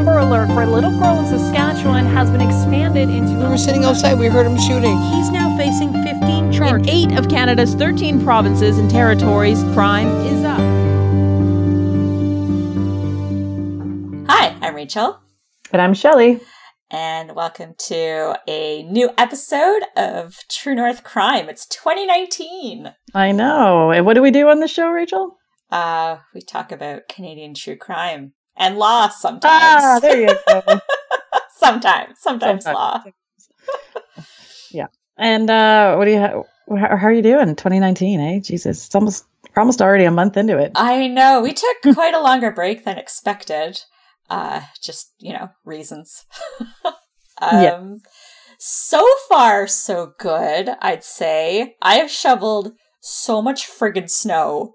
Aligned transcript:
Amber 0.00 0.16
Alert 0.16 0.46
for 0.54 0.62
a 0.62 0.66
little 0.66 0.98
girl 0.98 1.18
in 1.18 1.26
Saskatchewan 1.26 2.06
has 2.06 2.30
been 2.30 2.40
expanded 2.40 3.10
into. 3.10 3.34
We 3.34 3.44
were 3.44 3.58
sitting 3.58 3.84
outside, 3.84 4.18
we 4.18 4.28
heard 4.28 4.46
him 4.46 4.58
shooting. 4.58 4.96
He's 4.96 5.28
now 5.28 5.54
facing 5.58 5.92
15 5.92 6.50
charges. 6.50 6.88
In 6.88 6.94
eight 7.12 7.18
of 7.18 7.28
Canada's 7.28 7.74
13 7.74 8.24
provinces 8.24 8.78
and 8.78 8.90
territories, 8.90 9.62
crime 9.74 10.08
is 10.24 10.42
up. 10.42 10.58
Hi, 14.30 14.56
I'm 14.62 14.74
Rachel. 14.74 15.20
And 15.70 15.82
I'm 15.82 15.92
Shelly. 15.92 16.40
And 16.90 17.36
welcome 17.36 17.74
to 17.88 18.38
a 18.48 18.84
new 18.84 19.10
episode 19.18 19.82
of 19.98 20.38
True 20.48 20.74
North 20.74 21.04
Crime. 21.04 21.50
It's 21.50 21.66
2019. 21.66 22.94
I 23.12 23.32
know. 23.32 23.90
And 23.90 24.06
what 24.06 24.14
do 24.14 24.22
we 24.22 24.30
do 24.30 24.48
on 24.48 24.60
the 24.60 24.66
show, 24.66 24.88
Rachel? 24.88 25.36
Uh, 25.70 26.20
we 26.34 26.40
talk 26.40 26.72
about 26.72 27.06
Canadian 27.06 27.52
true 27.52 27.76
crime 27.76 28.32
and 28.60 28.76
law 28.76 29.08
sometimes. 29.08 29.82
Ah, 29.82 29.98
there 30.00 30.20
you 30.20 30.38
go. 30.46 30.62
sometimes, 31.56 32.20
sometimes, 32.20 32.64
sometimes, 32.64 32.66
law. 32.66 33.02
yeah. 34.70 34.86
And 35.16 35.50
uh, 35.50 35.96
what 35.96 36.04
do 36.04 36.12
you? 36.12 36.20
Ha- 36.20 36.44
how, 36.96 37.06
are 37.08 37.12
you 37.12 37.22
doing? 37.22 37.48
2019, 37.56 38.20
eh? 38.20 38.38
Jesus, 38.40 38.86
it's 38.86 38.94
almost 38.94 39.26
we're 39.56 39.60
almost 39.60 39.82
already 39.82 40.04
a 40.04 40.10
month 40.12 40.36
into 40.36 40.56
it. 40.58 40.72
I 40.76 41.08
know. 41.08 41.40
We 41.40 41.52
took 41.52 41.76
quite 41.94 42.14
a 42.14 42.20
longer 42.20 42.52
break 42.52 42.84
than 42.84 42.98
expected. 42.98 43.80
Uh, 44.28 44.60
just 44.80 45.12
you 45.18 45.32
know, 45.32 45.48
reasons. 45.64 46.24
um, 46.84 47.62
yeah. 47.62 47.94
So 48.58 49.04
far, 49.28 49.66
so 49.66 50.12
good. 50.18 50.68
I'd 50.80 51.02
say 51.02 51.76
I 51.80 51.94
have 51.94 52.10
shoveled 52.10 52.72
so 53.00 53.40
much 53.40 53.66
friggin' 53.66 54.10
snow 54.10 54.74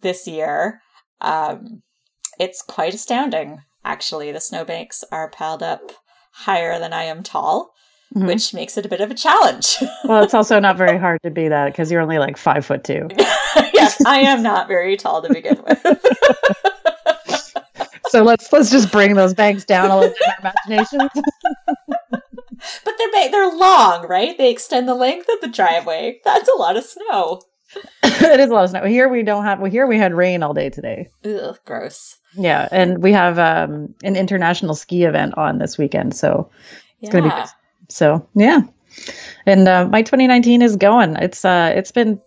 this 0.00 0.26
year. 0.26 0.80
Um, 1.20 1.82
it's 2.38 2.62
quite 2.62 2.94
astounding, 2.94 3.62
actually. 3.84 4.32
The 4.32 4.40
snowbanks 4.40 5.04
are 5.10 5.30
piled 5.30 5.62
up 5.62 5.92
higher 6.32 6.78
than 6.78 6.92
I 6.92 7.04
am 7.04 7.22
tall, 7.22 7.72
mm-hmm. 8.14 8.26
which 8.26 8.54
makes 8.54 8.76
it 8.76 8.86
a 8.86 8.88
bit 8.88 9.00
of 9.00 9.10
a 9.10 9.14
challenge. 9.14 9.76
well, 10.04 10.22
it's 10.22 10.34
also 10.34 10.58
not 10.58 10.76
very 10.76 10.98
hard 10.98 11.22
to 11.22 11.30
be 11.30 11.48
that 11.48 11.72
because 11.72 11.90
you're 11.90 12.00
only 12.00 12.18
like 12.18 12.36
five 12.36 12.64
foot 12.64 12.84
two. 12.84 13.08
yes, 13.74 14.04
I 14.04 14.20
am 14.20 14.42
not 14.42 14.68
very 14.68 14.96
tall 14.96 15.22
to 15.22 15.32
begin 15.32 15.62
with. 15.66 15.82
so 18.08 18.22
let's 18.22 18.52
let's 18.52 18.70
just 18.70 18.92
bring 18.92 19.14
those 19.14 19.34
banks 19.34 19.64
down 19.64 19.90
a 19.90 19.98
little 19.98 20.10
bit 20.10 20.18
in 20.38 20.46
our 20.46 20.52
imaginations. 20.68 21.10
but 22.84 22.94
they're 22.98 23.30
they're 23.30 23.56
long, 23.56 24.06
right? 24.08 24.36
They 24.36 24.50
extend 24.50 24.88
the 24.88 24.94
length 24.94 25.28
of 25.28 25.40
the 25.40 25.48
driveway. 25.48 26.20
That's 26.24 26.48
a 26.48 26.56
lot 26.56 26.76
of 26.76 26.84
snow. 26.84 27.42
it 28.02 28.40
is 28.40 28.50
a 28.50 28.54
lot 28.54 28.64
of 28.64 28.70
snow. 28.70 28.84
Here 28.84 29.08
we 29.08 29.22
don't 29.22 29.44
have. 29.44 29.60
Well, 29.60 29.70
here 29.70 29.86
we 29.86 29.98
had 29.98 30.14
rain 30.14 30.42
all 30.42 30.54
day 30.54 30.70
today. 30.70 31.08
Ugh, 31.24 31.58
gross. 31.64 32.16
Yeah, 32.34 32.68
and 32.70 33.02
we 33.02 33.12
have 33.12 33.38
um, 33.38 33.94
an 34.02 34.16
international 34.16 34.74
ski 34.74 35.04
event 35.04 35.36
on 35.36 35.58
this 35.58 35.78
weekend, 35.78 36.14
so 36.14 36.50
it's 37.00 37.12
yeah. 37.12 37.20
gonna 37.20 37.34
be. 37.34 37.40
Good. 37.40 37.50
So 37.88 38.26
yeah, 38.34 38.62
and 39.46 39.68
uh, 39.68 39.86
my 39.86 40.02
2019 40.02 40.62
is 40.62 40.76
going. 40.76 41.16
It's 41.16 41.44
uh, 41.44 41.72
it's 41.74 41.92
been 41.92 42.20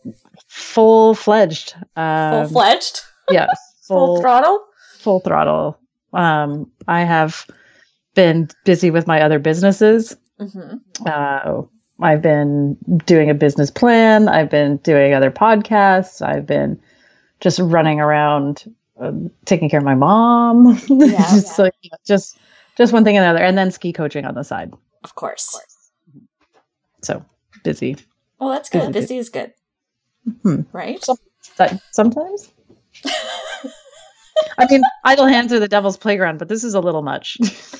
full 0.47 1.15
fledged. 1.15 1.75
Um, 1.95 2.47
full 2.47 2.53
fledged. 2.53 3.01
Yeah, 3.29 3.47
full, 3.81 4.15
full 4.15 4.21
throttle. 4.21 4.65
Full 4.99 5.19
throttle. 5.21 5.79
Um, 6.13 6.71
I 6.87 7.01
have 7.01 7.45
been 8.13 8.47
busy 8.63 8.91
with 8.91 9.07
my 9.07 9.21
other 9.21 9.39
businesses. 9.39 10.15
Mm-hmm. 10.39 10.77
Uh, 11.05 11.63
I've 12.01 12.21
been 12.21 12.75
doing 13.05 13.29
a 13.29 13.33
business 13.33 13.71
plan. 13.71 14.27
I've 14.27 14.49
been 14.49 14.77
doing 14.77 15.13
other 15.13 15.31
podcasts. 15.31 16.21
I've 16.21 16.45
been 16.45 16.79
just 17.39 17.59
running 17.59 17.99
around 17.99 18.73
um, 18.99 19.31
taking 19.45 19.69
care 19.69 19.79
of 19.79 19.85
my 19.85 19.95
mom. 19.95 20.79
Yeah, 20.87 21.17
just, 21.17 21.57
yeah. 21.57 21.63
Like, 21.65 21.73
just 22.05 22.37
just 22.77 22.91
one 22.93 23.03
thing 23.03 23.17
and 23.17 23.23
another, 23.23 23.43
and 23.43 23.57
then 23.57 23.71
ski 23.71 23.93
coaching 23.93 24.25
on 24.25 24.35
the 24.35 24.43
side. 24.43 24.73
Of 25.03 25.15
course. 25.15 25.47
Of 25.47 25.61
course. 25.61 25.91
So 27.03 27.25
busy. 27.63 27.97
Well, 28.39 28.49
that's 28.49 28.69
good. 28.69 28.91
Busy, 28.91 28.99
busy 28.99 29.17
is 29.17 29.29
good. 29.29 29.53
Hmm. 30.41 30.61
Right. 30.71 31.03
Some, 31.03 31.17
sometimes. 31.91 32.51
I 34.57 34.65
mean, 34.69 34.81
idle 35.03 35.27
hands 35.27 35.53
are 35.53 35.59
the 35.59 35.67
devil's 35.67 35.97
playground, 35.97 36.39
but 36.39 36.49
this 36.49 36.63
is 36.63 36.73
a 36.73 36.79
little 36.79 37.01
much. 37.01 37.37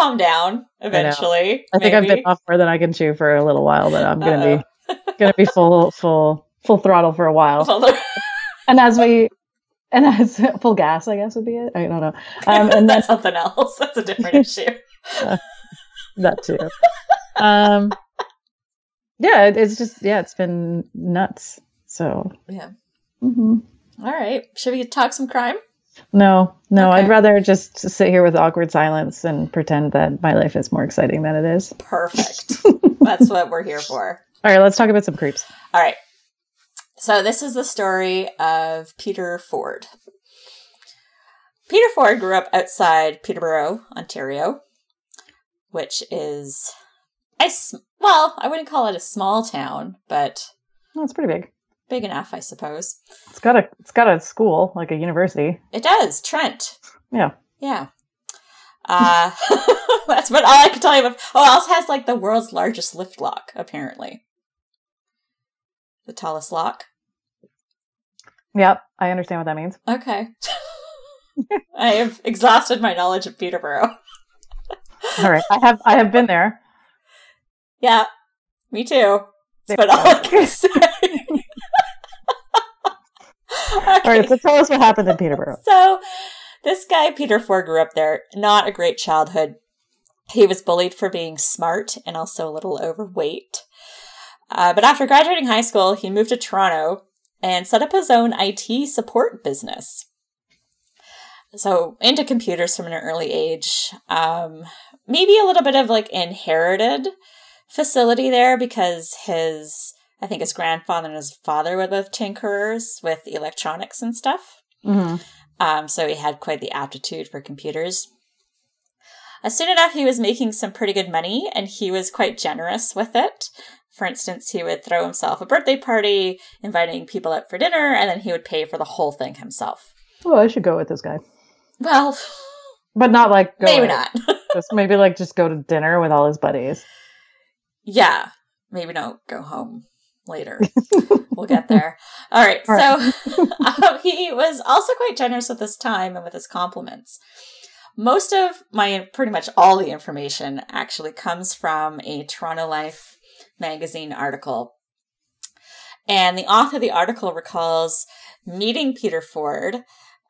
calm 0.00 0.16
down 0.16 0.66
eventually. 0.80 1.66
I, 1.72 1.76
I 1.76 1.78
think 1.78 1.94
I've 1.94 2.06
been 2.06 2.22
off 2.24 2.40
more 2.48 2.56
than 2.56 2.68
I 2.68 2.78
can 2.78 2.92
chew 2.92 3.14
for 3.14 3.36
a 3.36 3.44
little 3.44 3.64
while, 3.64 3.90
but 3.90 4.04
I'm 4.04 4.20
gonna 4.20 4.62
Uh-oh. 4.88 4.94
be 4.96 5.12
gonna 5.18 5.34
be 5.36 5.44
full 5.44 5.90
full 5.90 6.46
full 6.64 6.78
throttle 6.78 7.12
for 7.12 7.26
a 7.26 7.32
while. 7.32 7.66
and 8.68 8.80
as 8.80 8.98
we 8.98 9.28
and 9.92 10.06
as 10.06 10.40
full 10.60 10.74
gas, 10.74 11.08
I 11.08 11.16
guess 11.16 11.36
would 11.36 11.44
be 11.44 11.56
it. 11.56 11.72
I 11.74 11.86
don't 11.86 12.00
know. 12.00 12.14
Um, 12.46 12.70
and 12.70 12.88
that's 12.88 13.06
something 13.06 13.34
else. 13.34 13.76
That's 13.76 13.96
a 13.96 14.02
different 14.04 14.36
issue. 14.36 14.70
Uh, 15.20 15.36
that 16.16 16.42
too. 16.42 16.58
Um, 17.36 17.92
yeah, 19.18 19.46
it's 19.46 19.76
just 19.76 20.02
yeah, 20.02 20.20
it's 20.20 20.34
been 20.34 20.84
nuts. 20.94 21.60
So 21.86 22.32
yeah. 22.48 22.70
Mm-hmm. 23.22 23.58
All 24.02 24.12
right, 24.12 24.44
should 24.56 24.72
we 24.72 24.84
talk 24.84 25.12
some 25.12 25.28
crime? 25.28 25.56
No, 26.12 26.54
no, 26.70 26.90
okay. 26.90 27.00
I'd 27.00 27.08
rather 27.08 27.40
just 27.40 27.78
sit 27.78 28.08
here 28.08 28.22
with 28.22 28.36
awkward 28.36 28.70
silence 28.70 29.24
and 29.24 29.52
pretend 29.52 29.92
that 29.92 30.22
my 30.22 30.34
life 30.34 30.56
is 30.56 30.72
more 30.72 30.84
exciting 30.84 31.22
than 31.22 31.36
it 31.36 31.56
is. 31.56 31.72
Perfect. 31.78 32.62
That's 33.00 33.30
what 33.30 33.50
we're 33.50 33.62
here 33.62 33.80
for. 33.80 34.20
All 34.44 34.50
right, 34.50 34.60
let's 34.60 34.76
talk 34.76 34.90
about 34.90 35.04
some 35.04 35.16
creeps. 35.16 35.44
All 35.74 35.80
right. 35.80 35.96
So, 36.98 37.22
this 37.22 37.42
is 37.42 37.54
the 37.54 37.64
story 37.64 38.28
of 38.38 38.96
Peter 38.98 39.38
Forde. 39.38 39.86
Peter 41.68 41.86
Forde 41.94 42.20
grew 42.20 42.34
up 42.34 42.48
outside 42.52 43.22
Peterborough, 43.22 43.80
Ontario, 43.96 44.60
which 45.70 46.02
is 46.10 46.74
I, 47.40 47.50
well, 47.98 48.34
I 48.38 48.48
wouldn't 48.48 48.68
call 48.68 48.86
it 48.86 48.96
a 48.96 49.00
small 49.00 49.42
town, 49.42 49.96
but 50.08 50.44
well, 50.94 51.04
it's 51.04 51.14
pretty 51.14 51.32
big 51.32 51.50
big 51.90 52.04
enough, 52.04 52.32
I 52.32 52.38
suppose. 52.40 53.00
It's 53.28 53.40
got 53.40 53.56
a 53.56 53.68
it's 53.80 53.90
got 53.92 54.08
a 54.08 54.20
school, 54.20 54.72
like 54.74 54.90
a 54.90 54.96
university. 54.96 55.60
It 55.72 55.82
does, 55.82 56.22
Trent. 56.22 56.78
Yeah. 57.12 57.32
Yeah. 57.58 57.88
Uh 58.88 59.32
that's 60.06 60.30
what 60.30 60.44
all 60.44 60.64
I 60.64 60.70
can 60.70 60.80
tell 60.80 60.94
you 60.94 61.06
about. 61.06 61.20
Oh, 61.34 61.44
it 61.44 61.48
also 61.50 61.74
has 61.74 61.88
like 61.88 62.06
the 62.06 62.14
world's 62.14 62.52
largest 62.52 62.94
lift 62.94 63.20
lock, 63.20 63.52
apparently. 63.54 64.24
The 66.06 66.14
tallest 66.14 66.50
lock. 66.50 66.84
Yep, 68.54 68.82
I 68.98 69.10
understand 69.10 69.40
what 69.40 69.44
that 69.44 69.56
means. 69.56 69.78
Okay. 69.86 70.28
I 71.76 71.90
have 71.90 72.20
exhausted 72.24 72.80
my 72.80 72.94
knowledge 72.94 73.26
of 73.26 73.38
Peterborough. 73.38 73.96
all 75.18 75.30
right. 75.30 75.42
I 75.50 75.58
have 75.60 75.82
I 75.84 75.96
have 75.96 76.12
been 76.12 76.26
there. 76.26 76.60
Yeah. 77.80 78.04
Me 78.70 78.84
too. 78.84 79.20
That's 79.66 79.78
what 79.78 79.90
all 79.90 80.06
I 80.06 80.20
can 80.20 80.46
say. 80.46 80.68
Okay. 83.72 84.00
All 84.04 84.10
right, 84.10 84.28
so 84.28 84.36
tell 84.36 84.56
us 84.56 84.68
what 84.68 84.80
happened 84.80 85.08
in 85.08 85.16
Peterborough. 85.16 85.58
So, 85.62 86.00
this 86.64 86.84
guy, 86.84 87.10
Peter 87.12 87.38
Forde, 87.38 87.66
grew 87.66 87.80
up 87.80 87.94
there. 87.94 88.22
Not 88.34 88.66
a 88.66 88.72
great 88.72 88.98
childhood. 88.98 89.56
He 90.32 90.46
was 90.46 90.62
bullied 90.62 90.94
for 90.94 91.08
being 91.08 91.38
smart 91.38 91.96
and 92.06 92.16
also 92.16 92.48
a 92.48 92.52
little 92.52 92.80
overweight. 92.82 93.64
Uh, 94.50 94.72
but 94.72 94.84
after 94.84 95.06
graduating 95.06 95.46
high 95.46 95.60
school, 95.60 95.94
he 95.94 96.10
moved 96.10 96.30
to 96.30 96.36
Toronto 96.36 97.04
and 97.42 97.66
set 97.66 97.82
up 97.82 97.92
his 97.92 98.10
own 98.10 98.34
IT 98.38 98.88
support 98.88 99.42
business. 99.42 100.06
So, 101.56 101.96
into 102.00 102.24
computers 102.24 102.76
from 102.76 102.86
an 102.86 102.92
early 102.92 103.32
age. 103.32 103.92
Um, 104.08 104.64
maybe 105.06 105.38
a 105.38 105.44
little 105.44 105.62
bit 105.62 105.74
of 105.74 105.88
like 105.88 106.08
inherited 106.10 107.08
facility 107.68 108.30
there 108.30 108.56
because 108.58 109.16
his 109.24 109.94
I 110.22 110.26
think 110.26 110.40
his 110.40 110.52
grandfather 110.52 111.08
and 111.08 111.16
his 111.16 111.36
father 111.44 111.76
were 111.76 111.88
both 111.88 112.12
tinkerers 112.12 113.02
with 113.02 113.20
electronics 113.26 114.02
and 114.02 114.14
stuff. 114.14 114.62
Mm-hmm. 114.84 115.16
Um, 115.60 115.88
so 115.88 116.06
he 116.06 116.14
had 116.14 116.40
quite 116.40 116.60
the 116.60 116.72
aptitude 116.72 117.28
for 117.28 117.40
computers. 117.40 118.06
As 119.42 119.56
soon 119.56 119.70
enough, 119.70 119.92
he 119.92 120.04
was 120.04 120.20
making 120.20 120.52
some 120.52 120.72
pretty 120.72 120.92
good 120.92 121.10
money 121.10 121.50
and 121.54 121.66
he 121.66 121.90
was 121.90 122.10
quite 122.10 122.38
generous 122.38 122.94
with 122.94 123.14
it. 123.14 123.46
For 123.92 124.06
instance, 124.06 124.50
he 124.50 124.62
would 124.62 124.84
throw 124.84 125.04
himself 125.04 125.40
a 125.40 125.46
birthday 125.46 125.76
party, 125.76 126.38
inviting 126.62 127.06
people 127.06 127.32
out 127.32 127.48
for 127.48 127.58
dinner, 127.58 127.94
and 127.94 128.08
then 128.08 128.20
he 128.20 128.32
would 128.32 128.44
pay 128.44 128.64
for 128.64 128.78
the 128.78 128.84
whole 128.84 129.12
thing 129.12 129.34
himself. 129.34 129.92
Oh, 130.24 130.36
I 130.36 130.46
should 130.46 130.62
go 130.62 130.76
with 130.76 130.88
this 130.88 131.02
guy. 131.02 131.18
Well, 131.80 132.16
but 132.94 133.10
not 133.10 133.30
like 133.30 133.54
maybe 133.58 133.88
not. 133.88 134.14
just 134.54 134.72
maybe 134.72 134.96
like 134.96 135.16
just 135.16 135.34
go 135.34 135.48
to 135.48 135.56
dinner 135.56 136.00
with 136.00 136.12
all 136.12 136.26
his 136.28 136.38
buddies. 136.38 136.84
Yeah, 137.84 138.28
maybe 138.70 138.92
don't 138.92 139.18
go 139.26 139.42
home 139.42 139.84
later. 140.30 140.60
we'll 141.30 141.46
get 141.46 141.68
there. 141.68 141.98
All 142.32 142.44
right. 142.44 142.62
All 142.68 142.74
right. 142.76 143.12
So 143.26 143.42
um, 143.88 143.98
he 144.02 144.32
was 144.32 144.62
also 144.64 144.94
quite 144.94 145.16
generous 145.16 145.50
with 145.50 145.60
his 145.60 145.76
time 145.76 146.16
and 146.16 146.24
with 146.24 146.32
his 146.32 146.46
compliments. 146.46 147.18
Most 147.96 148.32
of 148.32 148.62
my, 148.72 149.08
pretty 149.12 149.32
much 149.32 149.50
all 149.56 149.76
the 149.76 149.90
information 149.90 150.62
actually 150.70 151.12
comes 151.12 151.52
from 151.52 152.00
a 152.04 152.24
Toronto 152.24 152.66
Life 152.66 153.18
magazine 153.58 154.12
article. 154.12 154.74
And 156.08 156.38
the 156.38 156.46
author 156.46 156.76
of 156.76 156.82
the 156.82 156.90
article 156.90 157.32
recalls 157.32 158.06
meeting 158.46 158.94
Peter 158.94 159.20
Forde 159.20 159.82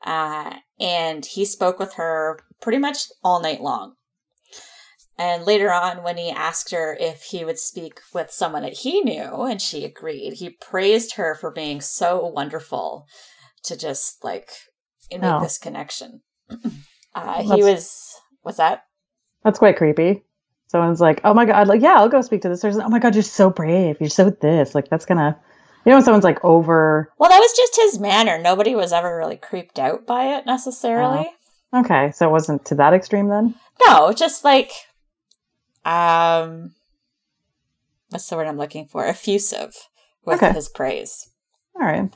Uh, 0.04 0.56
and 0.80 1.26
he 1.26 1.44
spoke 1.44 1.78
with 1.78 1.94
her 1.94 2.40
pretty 2.60 2.78
much 2.78 3.04
all 3.22 3.40
night 3.40 3.60
long. 3.60 3.94
And 5.20 5.44
later 5.44 5.70
on, 5.70 6.02
when 6.02 6.16
he 6.16 6.30
asked 6.30 6.70
her 6.70 6.96
if 6.98 7.24
he 7.24 7.44
would 7.44 7.58
speak 7.58 8.00
with 8.14 8.30
someone 8.30 8.62
that 8.62 8.72
he 8.78 9.02
knew, 9.02 9.42
and 9.42 9.60
she 9.60 9.84
agreed, 9.84 10.32
he 10.34 10.48
praised 10.48 11.16
her 11.16 11.34
for 11.34 11.50
being 11.50 11.82
so 11.82 12.24
wonderful 12.26 13.06
to 13.64 13.76
just 13.76 14.24
like 14.24 14.50
make 15.10 15.22
Oh. 15.22 15.40
this 15.42 15.58
connection. 15.58 16.22
Uh, 17.12 17.42
he 17.42 17.60
was, 17.64 18.14
what's 18.42 18.58
that? 18.58 18.84
That's 19.42 19.58
quite 19.58 19.76
creepy. 19.76 20.22
Someone's 20.68 21.00
like, 21.00 21.20
"Oh 21.24 21.34
my 21.34 21.44
god, 21.44 21.66
like 21.66 21.82
yeah, 21.82 21.94
I'll 21.96 22.08
go 22.08 22.20
speak 22.22 22.42
to 22.42 22.48
this 22.48 22.62
person." 22.62 22.82
Oh 22.82 22.88
my 22.88 23.00
god, 23.00 23.16
you're 23.16 23.24
so 23.24 23.50
brave. 23.50 23.96
You're 23.98 24.08
so 24.08 24.30
this. 24.30 24.76
Like 24.76 24.88
that's 24.88 25.06
gonna, 25.06 25.36
you 25.84 25.90
know, 25.90 25.96
when 25.96 26.04
someone's 26.04 26.22
like 26.22 26.38
over. 26.44 27.12
Well, 27.18 27.28
that 27.28 27.40
was 27.40 27.52
just 27.56 27.74
his 27.74 27.98
manner. 27.98 28.38
Nobody 28.38 28.76
was 28.76 28.92
ever 28.92 29.16
really 29.18 29.36
creeped 29.38 29.80
out 29.80 30.06
by 30.06 30.36
it 30.36 30.46
necessarily. 30.46 31.28
Okay, 31.74 32.12
so 32.12 32.28
it 32.28 32.30
wasn't 32.30 32.64
to 32.66 32.76
that 32.76 32.94
extreme 32.94 33.26
then. 33.26 33.56
No, 33.84 34.12
just 34.12 34.44
like, 34.44 34.70
um, 35.84 36.74
what's 38.10 38.28
the 38.28 38.36
word 38.36 38.46
I'm 38.46 38.58
looking 38.58 38.86
for? 38.86 39.04
Effusive 39.04 39.74
with 40.24 40.42
Okay. 40.42 40.52
his 40.52 40.68
praise. 40.68 41.30
All 41.78 41.86
right. 41.86 42.12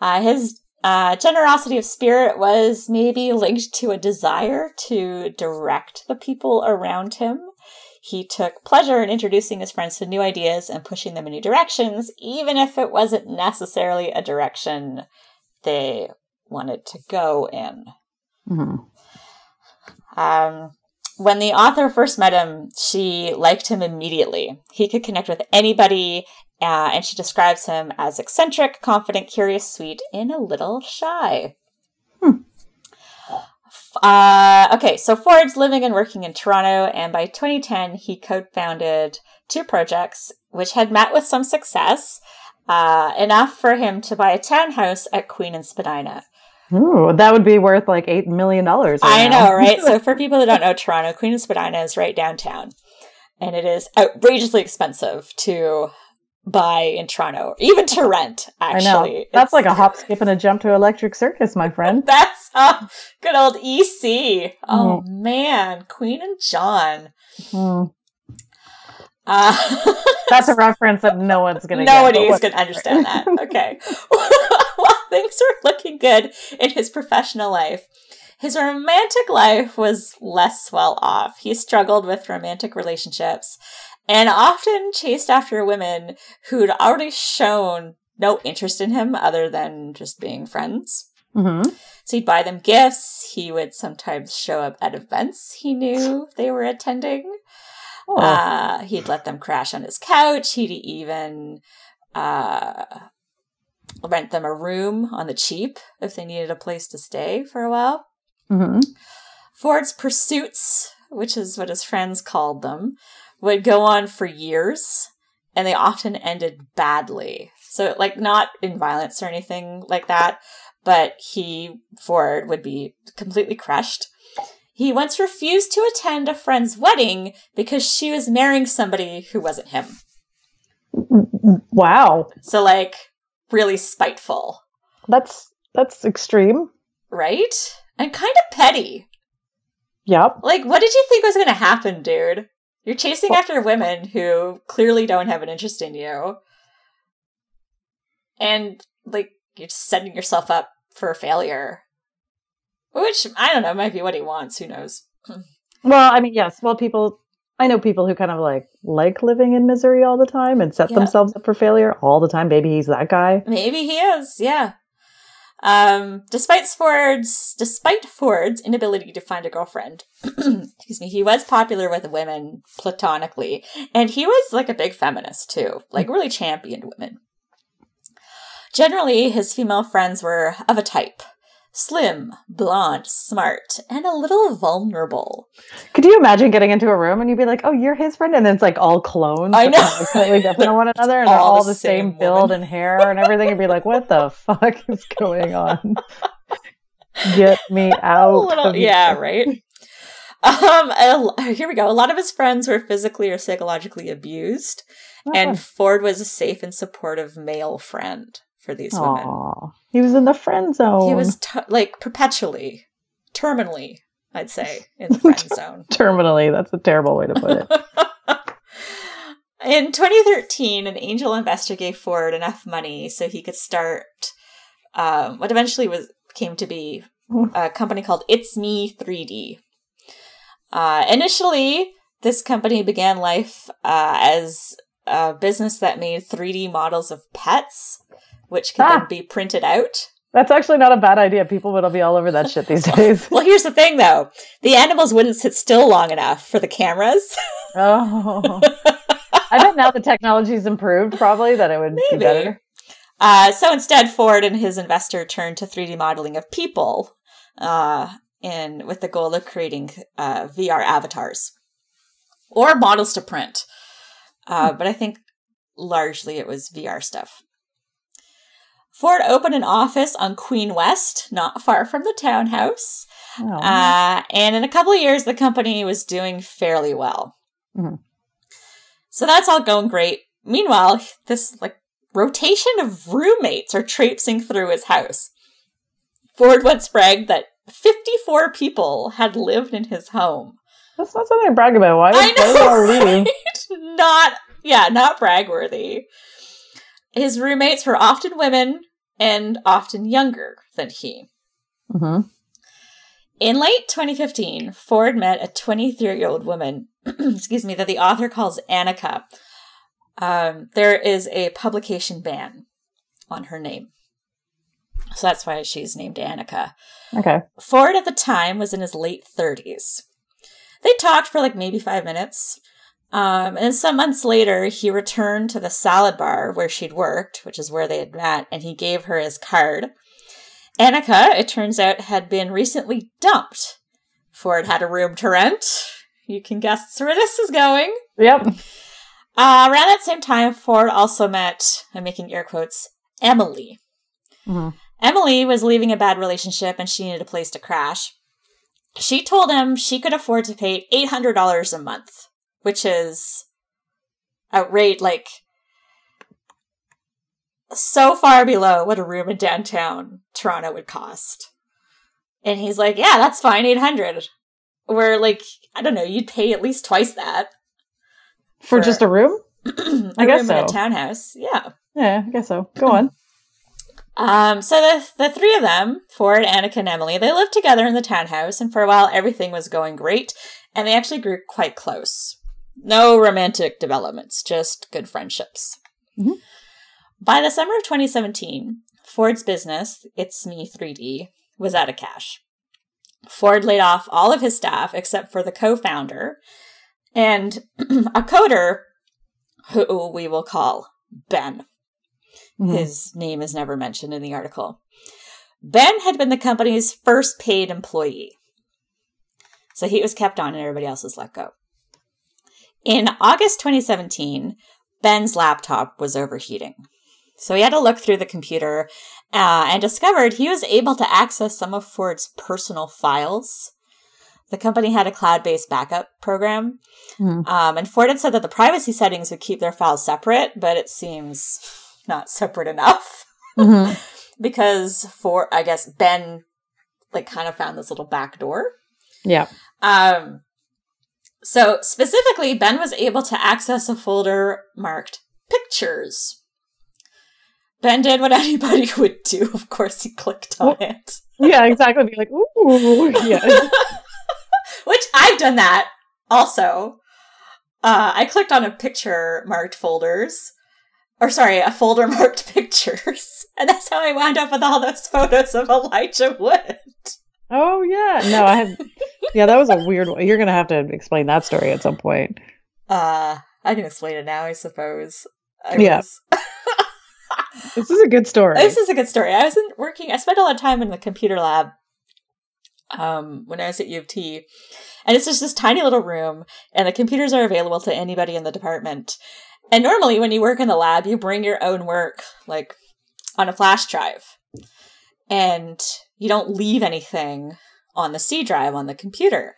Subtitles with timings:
[0.00, 6.14] Uh, his uh, generosity of spirit was maybe linked to a desire to direct the
[6.14, 7.40] people around him.
[8.00, 11.40] He took pleasure in introducing his friends to new ideas and pushing them in new
[11.40, 15.02] directions, even if it wasn't necessarily a direction
[15.64, 16.10] they
[16.48, 17.86] wanted to go in.
[18.46, 18.76] hmm
[20.16, 20.70] Um,
[21.16, 24.60] when the author first met him, she liked him immediately.
[24.72, 26.26] He could connect with anybody,
[26.60, 31.56] uh, and she describes him as eccentric, confident, curious, sweet, and a little shy.
[34.02, 39.20] Uh, okay, so Forde's living and working in Toronto, and by 2010, he co founded
[39.48, 42.20] two projects which had met with some success,
[42.68, 46.24] uh, enough for him to buy a townhouse at Queen and Spadina.
[46.72, 49.00] Ooh, that would be worth like eight million dollars.
[49.02, 49.80] I know, right?
[49.80, 52.70] so for people that don't know Toronto, Queen and Spadina is right downtown.
[53.40, 55.88] And it is outrageously expensive to
[56.46, 58.84] buy in Toronto, even to rent, I actually.
[58.84, 59.24] know.
[59.32, 62.02] That's It's- like a hop, skip, and a jump to Electric Circus, my friend.
[62.06, 62.86] That's uh,
[63.22, 64.54] good old EC.
[64.66, 65.22] Oh Mm-hmm.
[65.22, 67.12] man, Queen and John.
[67.50, 67.84] Hmm.
[69.26, 69.56] Uh,
[70.30, 71.84] That's a reference that no one's gonna.
[71.84, 73.26] Nobody get, is going to understand that.
[73.28, 73.78] Okay.
[75.10, 77.86] Things were looking good in his professional life,
[78.38, 81.38] his romantic life was less well off.
[81.38, 83.58] He struggled with romantic relationships
[84.08, 86.16] and often chased after women
[86.50, 91.10] who'd already shown no interest in him other than just being friends.
[91.34, 91.66] Mhm.
[92.04, 93.32] So he'd buy them gifts.
[93.34, 97.30] He would sometimes show up at events he knew they were attending.
[98.08, 98.16] Oh.
[98.16, 100.54] Uh, he'd let them crash on his couch.
[100.54, 101.60] He'd even
[102.14, 102.84] uh,
[104.02, 107.62] rent them a room on the cheap if they needed a place to stay for
[107.62, 108.06] a while.
[108.50, 108.82] Mhm.
[109.54, 112.96] Forde's pursuits, which is what his friends called them,
[113.40, 115.08] would go on for years
[115.54, 117.50] and they often ended badly.
[117.62, 120.40] So, like, not in violence or anything like that,
[120.84, 124.06] but he, Forde, would be completely crushed.
[124.72, 129.68] He once refused to attend a friend's wedding because she was marrying somebody who wasn't
[129.68, 129.86] him.
[131.72, 132.94] Wow, So, like,
[133.50, 134.60] really spiteful,
[135.08, 136.70] that's that's extreme.
[137.10, 137.74] right?
[137.98, 139.08] And kind of petty.
[140.04, 140.40] Yep.
[140.42, 142.48] Like, what did you think was going to happen, dude?
[142.84, 146.36] You're chasing after women who clearly don't have an interest in you.
[148.38, 151.80] And, like, you're just setting yourself up for failure.
[152.92, 154.58] Which, I don't know, might be what he wants.
[154.58, 155.02] Who knows?
[155.82, 156.60] Well, I mean, yes.
[156.62, 157.18] Well, people.
[157.58, 160.74] I know people who kind of like like living in misery all the time and
[160.74, 160.98] set Yeah.
[160.98, 162.48] themselves up for failure all the time.
[162.48, 163.42] Maybe he's that guy.
[163.46, 164.74] Maybe he is, yeah.
[165.62, 171.88] Um, despite Forde's despite Forde's inability to find a girlfriend, excuse me, he was popular
[171.88, 173.64] with women platonically,
[173.94, 177.20] and he was like a big feminist too, like really championed women.
[178.74, 181.22] Generally, his female friends were of a type:
[181.76, 185.48] slim, blonde, smart, and a little vulnerable.
[185.92, 188.34] Could you imagine getting into a room and you'd be like, "Oh, you're his friend,"
[188.34, 189.54] and then it's like all clones.
[189.54, 189.90] I know.
[189.98, 192.64] completely different on one another, and they're All all the the same, same build and
[192.64, 193.50] hair and everything.
[193.50, 195.96] You'd be like, "What the fuck is going on?
[197.36, 199.62] Get me out!" little, yeah, here." right.
[200.42, 201.90] Um, a here we go.
[201.90, 204.82] A lot of his friends were physically or psychologically abused,
[205.34, 209.70] and Forde was a safe and supportive male friend for these women.
[209.90, 211.08] He was in the friend zone.
[211.08, 212.84] He was t- like perpetually,
[213.32, 213.98] terminally,
[214.34, 215.84] I'd say, in the friend zone.
[215.92, 216.52] terminally.
[216.52, 217.68] That's a terrible way to put it.
[219.64, 224.04] In 2013, an angel investor gave Forde enough money so he could start
[224.94, 227.02] um, what eventually was came to be
[227.54, 229.58] a company called It's Me 3D.
[230.72, 231.92] Uh, initially,
[232.22, 237.98] this company began life uh, as a business that made 3D models of pets,
[238.48, 238.98] which could Ah.
[238.98, 240.08] then be printed out.
[240.32, 241.44] That's actually not a bad idea.
[241.46, 243.28] People would be all over that shit these days.
[243.30, 244.30] Well, here's the thing, though:
[244.62, 247.34] the animals wouldn't sit still long enough for the cameras.
[247.76, 248.60] oh,
[249.50, 251.16] I bet now the technology's improved.
[251.16, 252.60] Probably that it would be better.
[253.18, 257.16] Uh, so instead, Forde and his investor turned to 3D modeling of people,
[257.56, 258.08] uh,
[258.42, 261.52] in with the goal of creating uh, VR avatars
[262.50, 263.64] or models to print.
[264.46, 265.18] Uh, but I think
[265.78, 267.42] largely it was VR stuff.
[269.00, 273.06] Forde opened an office on Queen West, not far from the townhouse.
[273.38, 273.52] Oh.
[273.58, 277.36] Uh, and in a couple of years, the company was doing fairly well.
[277.76, 277.98] Mhm.
[279.10, 280.22] So that's all going great.
[280.44, 281.76] Meanwhile, this like
[282.14, 285.30] rotation of roommates are traipsing through his house.
[286.38, 290.56] Forde once bragged that 54 people had lived in his home.
[290.96, 291.98] That's not something to brag about.
[291.98, 293.26] Why, I know, they all leave?
[293.26, 293.28] right?
[293.96, 296.04] Not, yeah, not bragworthy.
[297.12, 298.82] His roommates were often women
[299.18, 301.28] and often younger than he.
[301.90, 302.20] hmm
[303.40, 308.28] In late 2015, Forde met a 23 year old woman, excuse me, that the author
[308.28, 309.24] calls Annika.
[310.18, 312.66] Um, there is a publication ban
[313.30, 313.88] on her name.
[315.14, 316.74] So that's why she's named Annika.
[317.14, 317.40] Okay.
[317.60, 320.02] Forde at the time was in his late 30s.
[320.82, 322.60] They talked for like maybe five minutes.
[323.12, 327.58] Um, and some months later, he returned to the salad bar where she'd worked, which
[327.58, 329.90] is where they had met, and he gave her his card.
[330.78, 333.78] Annika, it turns out, had been recently dumped.
[334.32, 335.64] Forde had a room to rent.
[336.26, 337.94] You can guess where this is going.
[338.18, 338.48] Yep.
[339.38, 342.88] Uh, around that same time, Forde also met, I'm making air quotes,
[343.22, 343.78] Emily.
[344.44, 344.70] hmm
[345.00, 348.14] Emily was leaving a bad relationship and she needed a place to crash.
[348.96, 352.28] She told him she could afford to pay $800 a month,
[352.66, 353.44] which is
[354.52, 355.28] outrage, like
[357.72, 361.52] so far below what a room in downtown Toronto would cost.
[362.42, 364.26] And he's like, yeah, that's fine, 800.
[364.86, 365.42] Where like,
[365.76, 367.50] I don't know, you'd pay at least twice that.
[368.58, 369.38] For For- just a room?
[369.64, 370.74] a I guess room in a so.
[370.74, 371.34] townhouse.
[371.36, 371.68] Yeah.
[371.94, 372.68] Yeah, I guess so.
[372.76, 373.10] Go on.
[374.18, 377.92] Um, so the the three of them, Forde, Annika, and Emily, they lived together in
[377.92, 380.32] the townhouse, and for a while everything was going great,
[380.74, 382.38] and they actually grew quite close.
[382.76, 385.78] No romantic developments, just good friendships.
[386.18, 386.40] Mhm.
[387.20, 392.42] By the summer of 2017, Forde's business, It's Me 3D, was out of cash.
[393.28, 396.38] Forde laid off all of his staff except for the co-founder
[397.14, 398.82] and a coder
[399.70, 400.88] who we will call
[401.28, 401.66] Ben.
[402.60, 402.78] Mhm.
[402.78, 404.80] His name is never mentioned in the article.
[405.62, 408.32] Ben had been the company's first paid employee.
[409.74, 411.50] So he was kept on and everybody else was let go.
[412.86, 414.54] In August 2017,
[415.02, 416.74] Ben's laptop was overheating.
[417.36, 418.88] So he had to look through the computer
[419.32, 423.72] uh, and discovered he was able to access some of Forde's personal files.
[424.50, 426.78] The company had a cloud based backup program.
[427.18, 427.46] Mhm.
[427.48, 430.76] Um, and Forde had said that the privacy settings would keep their files separate, but
[430.76, 431.58] it seems
[432.06, 433.24] not separate enough
[433.58, 433.98] Mhm.
[434.40, 436.44] because for I guess Ben
[437.12, 438.70] like kind of found this little back door.
[439.24, 439.48] Yeah.
[439.82, 440.42] Um
[441.46, 446.42] so specifically Ben was able to access a folder marked pictures.
[447.80, 449.50] Ben did what anybody would do.
[449.54, 451.20] Of course he clicked on it.
[451.38, 452.02] Yeah, exactly.
[452.02, 453.68] Be like, ooh, yeah.
[454.86, 455.88] Which I've done that
[456.28, 456.98] also.
[457.84, 460.50] Uh, I clicked on a picture marked folders,
[461.20, 465.06] or sorry, a folder marked pictures, and that's how I wound up with all those
[465.06, 466.78] photos of Elijah Wood.
[467.50, 468.28] Oh yeah.
[468.30, 468.68] No, I have.
[469.34, 470.26] Yeah, that was a weird one.
[470.26, 472.38] You're gonna have to explain that story at some point.
[472.88, 475.26] Uh, I can explain it now, I suppose.
[475.64, 475.96] I Yeah.
[475.98, 476.20] was-
[477.74, 478.54] This is a good story.
[478.54, 479.32] this is a good story.
[479.34, 480.12] I wasn't working.
[480.12, 481.68] I spent a lot of time in the computer lab
[482.96, 484.46] um, when I was at U of T,
[485.04, 488.44] and it's just this tiny little room, and the computers are available to anybody in
[488.44, 489.16] the department.
[489.72, 492.74] And normally, when you work in the lab, you bring your own work, like
[493.36, 494.24] on a flash drive,
[495.28, 495.80] and
[496.18, 497.56] you don't leave anything
[497.94, 499.54] on the C drive on the computer.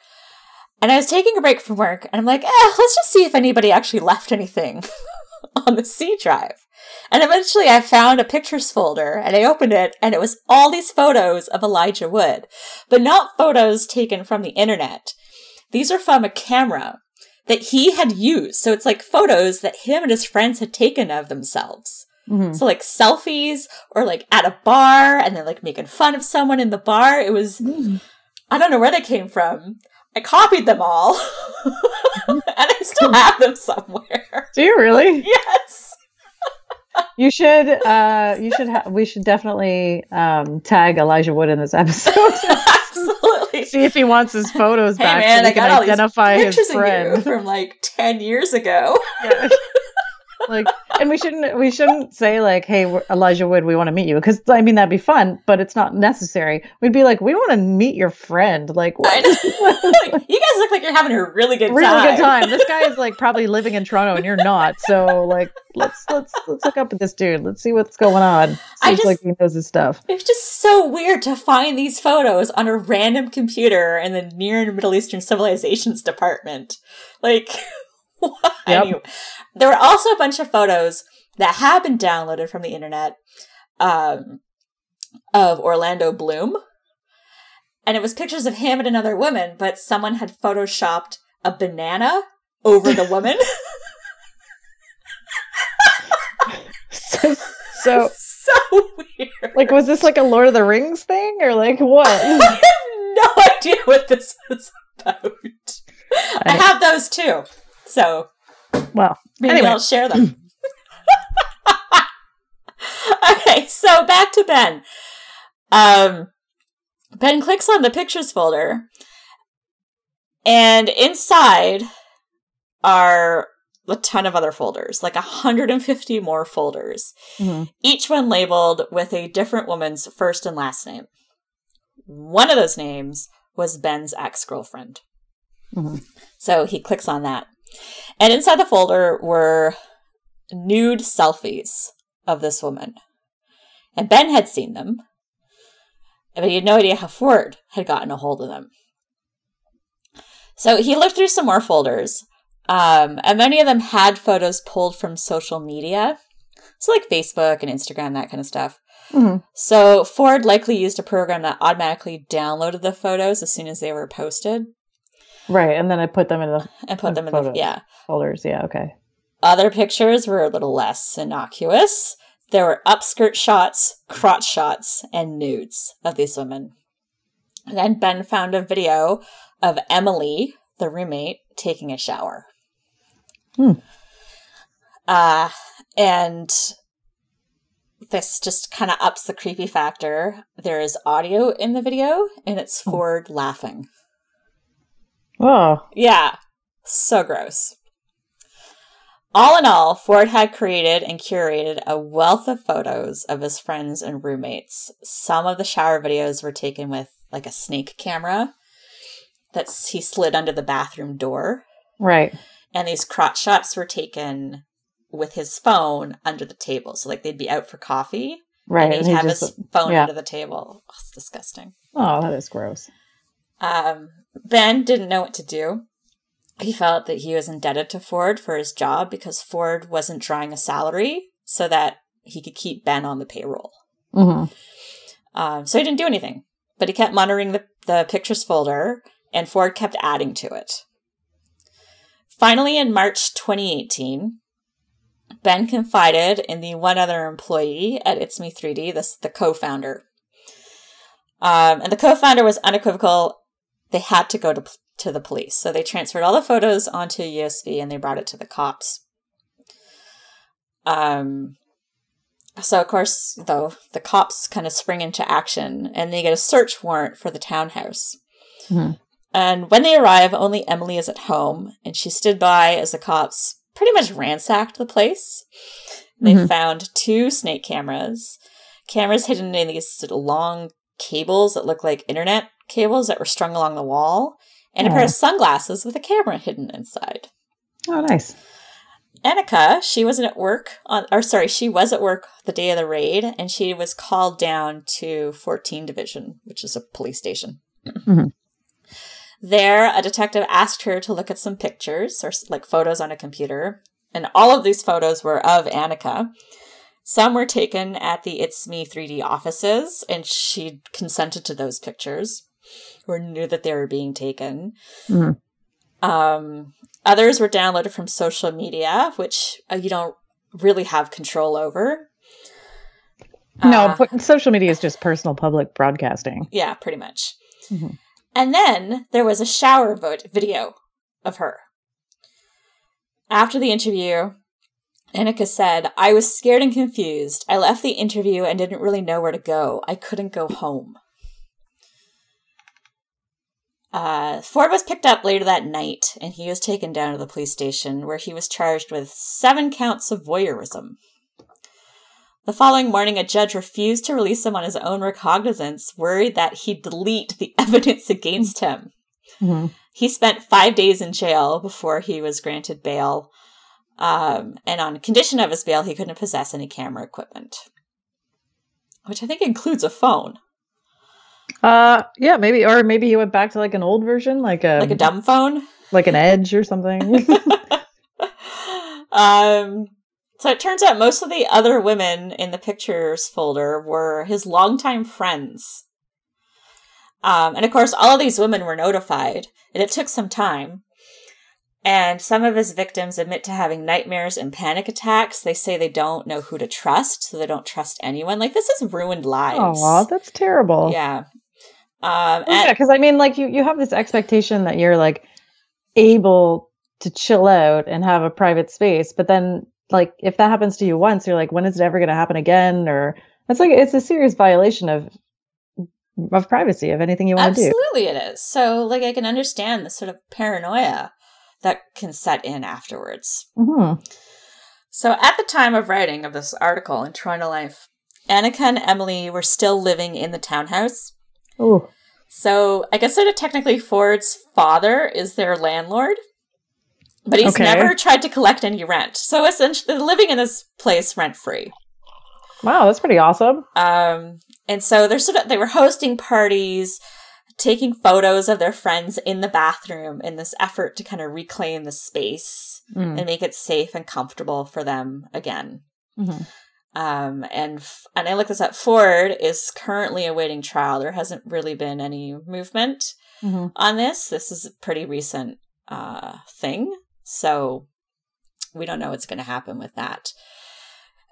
[0.80, 3.24] And I was taking a break from work, and I'm like, eh, let's just see
[3.24, 4.84] if anybody actually left anything
[5.66, 6.66] on the C drive.
[7.10, 10.70] And eventually I found a pictures folder and I opened it and it was all
[10.70, 12.46] these photos of Elijah Wood,
[12.88, 15.14] but not photos taken from the internet.
[15.70, 17.00] These are from a camera
[17.46, 18.56] that he had used.
[18.56, 22.06] So it's like photos that him and his friends had taken of themselves.
[22.28, 22.56] Mhm.
[22.56, 26.60] So like selfies or like at a bar and then like making fun of someone
[26.60, 27.20] in the bar.
[27.20, 27.60] It was,
[28.50, 29.78] I don't know where they came from.
[30.16, 31.14] I copied them all
[32.26, 34.48] and I still have them somewhere.
[34.54, 35.24] Do you really?
[35.34, 35.94] Yes.
[37.16, 37.68] You should.
[37.86, 38.68] Uh, you should.
[38.68, 42.12] Ha- we should definitely um, tag Elijah Wood in this episode.
[42.48, 43.64] Absolutely.
[43.66, 46.56] See if he wants his photos Hey back man, so we I can identify his
[46.56, 47.22] pictures of you friend.
[47.22, 48.98] from like ten years ago.
[49.24, 49.48] Yeah.
[50.48, 50.66] Like,
[51.00, 54.14] and we shouldn't we shouldn't say like, "Hey, Elijah Wood, we want to meet you,"
[54.14, 56.62] because I mean that'd be fun, but it's not necessary.
[56.80, 59.24] We'd be like, "We want to meet your friend." Like, what?
[60.10, 61.76] Like, you guys look like you're having a really good time.
[61.76, 62.16] really time.
[62.16, 62.50] good time.
[62.50, 64.74] This guy is like probably living in Toronto, and you're not.
[64.80, 67.42] So like, let's let's let's look up at this dude.
[67.42, 68.48] Let's see what's going on.
[68.48, 70.02] Seems I just- like he knows his stuff.
[70.08, 74.62] it's just so weird to find these photos on a random computer in the Near
[74.62, 76.78] and Middle Eastern Civilizations Department.
[77.22, 77.48] Like?
[78.68, 78.82] Yep.
[78.82, 79.00] Anyway,
[79.54, 81.02] there were also a bunch of photos
[81.38, 83.16] that had been downloaded from the internet
[83.80, 84.40] um,
[85.32, 86.58] of Orlando Bloom.
[87.86, 92.24] And it was pictures of him and another woman, but someone had photoshopped a banana
[92.62, 93.38] over the woman.
[97.08, 97.34] So,
[97.82, 99.52] so so weird.
[99.54, 102.06] like, was this like a Lord of the Rings thing, or like what?
[102.06, 102.62] I have
[103.16, 104.70] no idea what this was
[105.00, 105.80] about.
[106.44, 107.44] I have those too.
[107.88, 108.28] So
[108.94, 109.68] Well, maybe Anyway.
[109.68, 110.36] I'll share them.
[113.30, 114.82] okay, so back to Ben.
[115.72, 116.28] Um
[117.16, 118.82] Ben clicks on the pictures folder
[120.44, 121.82] and inside
[122.84, 123.48] are
[123.88, 127.70] a ton of other folders, like 150 more folders mhm.
[127.82, 131.04] each one labeled with a different woman's first and last name.
[132.04, 135.00] One of those names was Ben's ex girlfriend.
[135.74, 136.02] Mhm.
[136.38, 137.46] So he clicks on that.
[138.20, 139.74] And inside the folder were
[140.52, 141.88] nude selfies
[142.26, 142.94] of this woman.
[143.96, 144.98] And Ben had seen them,
[146.34, 148.70] but he had no idea how Forde had gotten a hold of them.
[150.56, 152.24] So he looked through some more folders,
[152.68, 156.18] um, and many of them had photos pulled from social media.
[156.80, 158.78] So, like Facebook and Instagram, that kind of stuff.
[159.10, 159.42] Mhm.
[159.54, 163.92] So, Forde likely used a program that automatically downloaded the photos as soon as they
[163.92, 164.66] were posted
[165.48, 165.72] right.
[165.72, 167.52] And then I put them in the and put them in the.
[167.54, 167.80] Yeah.
[168.06, 168.42] folders.
[168.44, 168.94] Yeah, okay.
[169.42, 172.16] Other pictures were a little less innocuous.
[172.50, 176.72] There were upskirt shots, crotch shots, and nudes of these women.
[177.66, 179.20] Then Ben found a video
[179.62, 182.46] of Emily, the roommate, taking a shower.
[183.56, 183.72] Hmm.
[185.06, 185.50] Uh,
[185.96, 186.50] and
[188.10, 190.44] this just kind of ups the creepy factor.
[190.56, 193.88] There is audio in the video, and it's Forde laughing.
[195.40, 196.36] Oh, Yeah,
[196.84, 197.74] so gross.
[199.34, 204.00] All in all, Forde had created and curated a wealth of photos of his friends
[204.02, 204.90] and roommates.
[205.02, 208.54] Some of the shower videos were taken with like a snake camera
[209.52, 211.64] that he slid under the bathroom door,
[212.00, 212.34] right.
[212.74, 214.64] and these crotch shots were taken
[215.10, 216.96] with his phone under the table.
[216.96, 218.92] So like they'd be out for coffee, Right.
[218.92, 220.02] and he'd he have just- his phone yeah.
[220.02, 220.82] under the table.
[220.88, 221.74] Oh, it's disgusting.
[221.94, 222.90] oh, that is gross.
[223.60, 225.82] Um, ben didn't know what to do.
[226.60, 230.52] He felt that he was indebted to Forde for his job because Forde wasn't drawing
[230.52, 233.72] a salary so that he could keep Ben on the payroll.
[234.12, 234.44] hmm
[235.34, 236.44] Um, so he didn't do anything,
[236.78, 240.84] but he kept monitoring the, the pictures folder, and Forde kept adding to it.
[242.28, 244.38] Finally, in March 2018,
[245.42, 250.04] Ben confided in the one other employee at It's Me 3D, this the co-founder.
[251.40, 253.40] Um, and the co-founder was unequivocal.
[253.90, 254.64] They had to go to
[254.98, 258.18] to the police, so they transferred all the photos onto a USB and they brought
[258.18, 259.04] it to the cops.
[260.84, 261.56] Um,
[262.60, 266.36] so of course, though, the cops kind of spring into action and they get a
[266.36, 268.16] search warrant for the townhouse.
[268.68, 268.98] Mhm.
[269.32, 272.98] And when they arrive, only Emily is at home, and she stood by as the
[272.98, 275.44] cops pretty much ransacked the place.
[276.20, 276.48] They Mhm.
[276.48, 278.38] found two snake cameras,
[278.88, 283.74] cameras hidden in these long cables that look like internet cables that were strung along
[283.74, 284.38] the wall,
[284.74, 285.04] and a pair Oh.
[285.04, 287.28] of sunglasses with a camera hidden inside.
[287.88, 288.34] Oh, nice.
[289.24, 292.76] Annika, she wasn't at work on, or sorry, she was at work the day of
[292.76, 297.60] the raid, and she was called down to 14 Division, which is a police station.
[297.86, 298.32] Mhm.
[299.40, 303.16] There, a detective asked her to look at some pictures or like photos on a
[303.16, 303.82] computer,
[304.12, 306.28] and all of these photos were of Annika.
[307.10, 312.46] Some were taken at the It's Me 3D offices, and she consented to those pictures
[313.06, 314.74] or knew that they were being taken.
[315.08, 315.40] Mhm.
[316.02, 316.74] Um,
[317.06, 320.16] others were downloaded from social media, which uh, you don't
[320.52, 322.10] really have control over.
[323.64, 326.46] no, Uh, social media is just personal public broadcasting.
[326.52, 327.36] yeah, pretty much.
[327.70, 327.96] Mhm.
[328.34, 330.74] And then there was a shower vote video
[331.24, 331.58] of her.
[333.30, 334.34] After the interview,
[335.14, 337.44] Annika said, I was scared and confused.
[337.48, 339.82] I left the interview and didn't really know where to go.
[339.88, 340.96] I couldn't go home.
[343.92, 347.26] Uh, Forde was picked up later that night and he was taken down to the
[347.26, 350.96] police station where he was charged with seven counts of voyeurism.
[352.44, 356.54] The following morning, a judge refused to release him on his own recognizance, worried that
[356.54, 358.90] he'd delete the evidence against him.
[359.40, 359.70] Mhm.
[359.92, 363.30] He spent five days in jail before he was granted bail.
[363.98, 367.56] Um, and on condition of his bail, he couldn't possess any camera equipment,
[369.06, 370.38] which I think includes a phone,
[371.62, 374.78] Uh, yeah, maybe, or maybe he went back to like an old version, like a
[374.80, 375.62] like a dumb phone.
[375.90, 377.26] like an Edge or something.
[379.12, 379.86] um,
[380.38, 384.46] so it turns out most of the other women in the pictures folder were his
[384.46, 385.86] longtime friends.
[387.24, 390.84] Um, and of course, all of these women were notified, and it took some time.
[391.88, 395.40] And some of his victims admit to having nightmares and panic attacks.
[395.40, 398.38] They say they don't know who to trust, so they don't trust anyone.
[398.38, 399.80] Like this has ruined lives.
[399.82, 400.90] Oh, that's terrible.
[400.92, 401.24] yeah.
[402.02, 405.24] Um, Well, yeah, because I mean, like you, you have this expectation that you're like
[405.96, 406.68] able
[407.00, 410.84] to chill out and have a private space, but then like if that happens to
[410.84, 412.86] you once, you're like, when is it ever going to happen again?
[412.86, 413.16] Or
[413.48, 415.08] it's like it's a serious violation of
[416.32, 417.68] of privacy of anything you want to do.
[417.68, 418.42] Absolutely, it is.
[418.42, 421.12] So, like, I can understand the sort of paranoia
[421.62, 423.46] that can set in afterwards.
[423.56, 423.94] hmm
[424.90, 427.88] So, at the time of writing of this article in Toronto Life,
[428.28, 431.12] Annika and Emily were still living in the townhouse.
[431.58, 431.88] Oh,
[432.28, 436.16] So, I guess sort of technically Forde's father is their landlord,
[437.24, 437.64] but he's Okay.
[437.64, 439.16] never tried to collect any rent.
[439.16, 441.72] So, essentially, they're living in this place rent free.
[442.62, 443.64] wow, that's pretty awesome.
[443.76, 447.00] Um, and so they're sort of they were hosting parties,
[447.58, 451.84] taking photos of their friends in the bathroom in this effort to kind of reclaim
[451.84, 453.18] the space Mm.
[453.18, 455.82] and make it safe and comfortable for them again.
[456.18, 456.46] Mhm.
[456.94, 458.74] Um, and f- and I looked this up.
[458.74, 460.98] Forde is currently awaiting trial.
[461.00, 463.72] There hasn't really been any movement Mhm.
[463.76, 464.28] on this.
[464.28, 465.58] This is a pretty recent
[465.90, 466.94] uh, thing,
[467.24, 467.86] so
[468.74, 470.32] we don't know what's going to happen with that.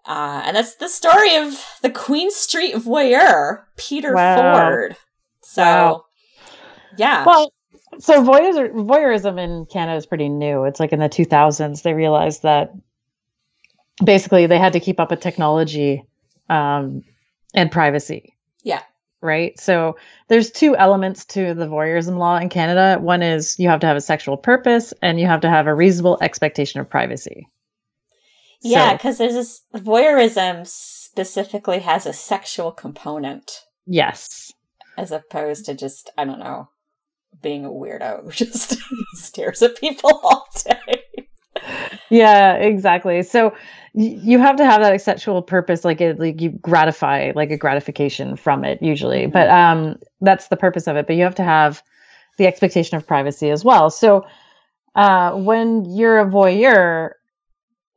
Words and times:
Uh, 0.06 0.42
and 0.46 0.56
that's 0.56 0.76
the 0.76 0.88
story 0.88 1.36
of 1.36 1.62
the 1.82 1.90
Queen 1.90 2.30
Street 2.30 2.74
voyeur, 2.76 3.64
Peter 3.76 4.14
Wow. 4.14 4.36
Forde. 4.56 4.96
So, 5.42 5.62
Wow. 5.62 6.04
Yeah. 6.98 7.24
Well, 7.24 7.52
so 7.98 8.22
voyeur, 8.22 8.70
voyeurism 8.72 9.38
in 9.38 9.66
Canada 9.66 9.96
is 9.96 10.06
pretty 10.06 10.28
new. 10.28 10.64
It's 10.64 10.80
like 10.80 10.92
in 10.92 11.00
the 11.00 11.08
2000s 11.08 11.82
they 11.82 11.94
realized 11.94 12.42
that 12.42 12.72
basically 14.04 14.46
they 14.46 14.58
had 14.58 14.74
to 14.74 14.80
keep 14.80 15.00
up 15.00 15.10
with 15.10 15.20
technology 15.20 16.04
um, 16.48 17.02
and 17.54 17.70
privacy. 17.70 18.34
Yeah. 18.62 18.82
Right. 19.22 19.58
So 19.58 19.96
there's 20.28 20.50
two 20.50 20.76
elements 20.76 21.24
to 21.26 21.54
the 21.54 21.66
voyeurism 21.66 22.18
law 22.18 22.36
in 22.36 22.48
Canada. 22.48 23.00
One 23.00 23.22
is 23.22 23.58
you 23.58 23.68
have 23.68 23.80
to 23.80 23.86
have 23.86 23.96
a 23.96 24.00
sexual 24.02 24.36
purpose, 24.36 24.92
and 25.00 25.18
you 25.18 25.26
have 25.26 25.40
to 25.40 25.48
have 25.48 25.66
a 25.66 25.74
reasonable 25.74 26.18
expectation 26.20 26.80
of 26.80 26.90
privacy. 26.90 27.48
yeah, 28.60 28.90
So- 28.90 28.96
because 28.96 29.18
there's 29.18 29.34
this 29.34 29.62
voyeurism 29.74 30.66
specifically 30.66 31.78
has 31.80 32.04
a 32.04 32.12
sexual 32.12 32.72
component 32.72 33.64
yes. 33.86 34.52
as 34.98 35.12
opposed 35.12 35.64
to 35.64 35.74
just, 35.74 36.10
I 36.18 36.24
don't 36.26 36.38
know, 36.38 36.68
being 37.42 37.64
a 37.64 37.70
weirdo 37.70 38.24
who 38.24 38.30
just 38.44 38.76
stares 39.14 39.62
at 39.62 39.76
people 39.76 40.20
all 40.22 40.46
day. 40.64 41.02
Yeah, 42.10 42.54
exactly. 42.54 43.22
So 43.22 43.50
y- 43.94 44.18
you 44.22 44.38
have 44.38 44.56
to 44.56 44.64
have 44.64 44.80
that 44.82 45.00
sexual 45.00 45.42
purpose, 45.42 45.84
like 45.84 46.00
it, 46.00 46.18
like 46.20 46.40
you 46.40 46.50
gratify, 46.50 47.32
like 47.34 47.50
a 47.50 47.56
gratification 47.56 48.36
from 48.36 48.64
it 48.64 48.80
usually. 48.82 49.26
Mhm. 49.26 49.32
But 49.32 49.48
um, 49.50 49.96
that's 50.20 50.48
the 50.48 50.56
purpose 50.56 50.86
of 50.86 50.96
it. 50.96 51.06
But 51.06 51.16
you 51.16 51.24
have 51.24 51.34
to 51.36 51.44
have 51.44 51.82
the 52.38 52.46
expectation 52.46 52.96
of 52.96 53.06
privacy 53.06 53.50
as 53.50 53.64
well. 53.64 53.90
So 53.90 54.24
uh, 54.94 55.32
when 55.32 55.84
you're 55.86 56.20
a 56.20 56.26
voyeur, 56.26 57.10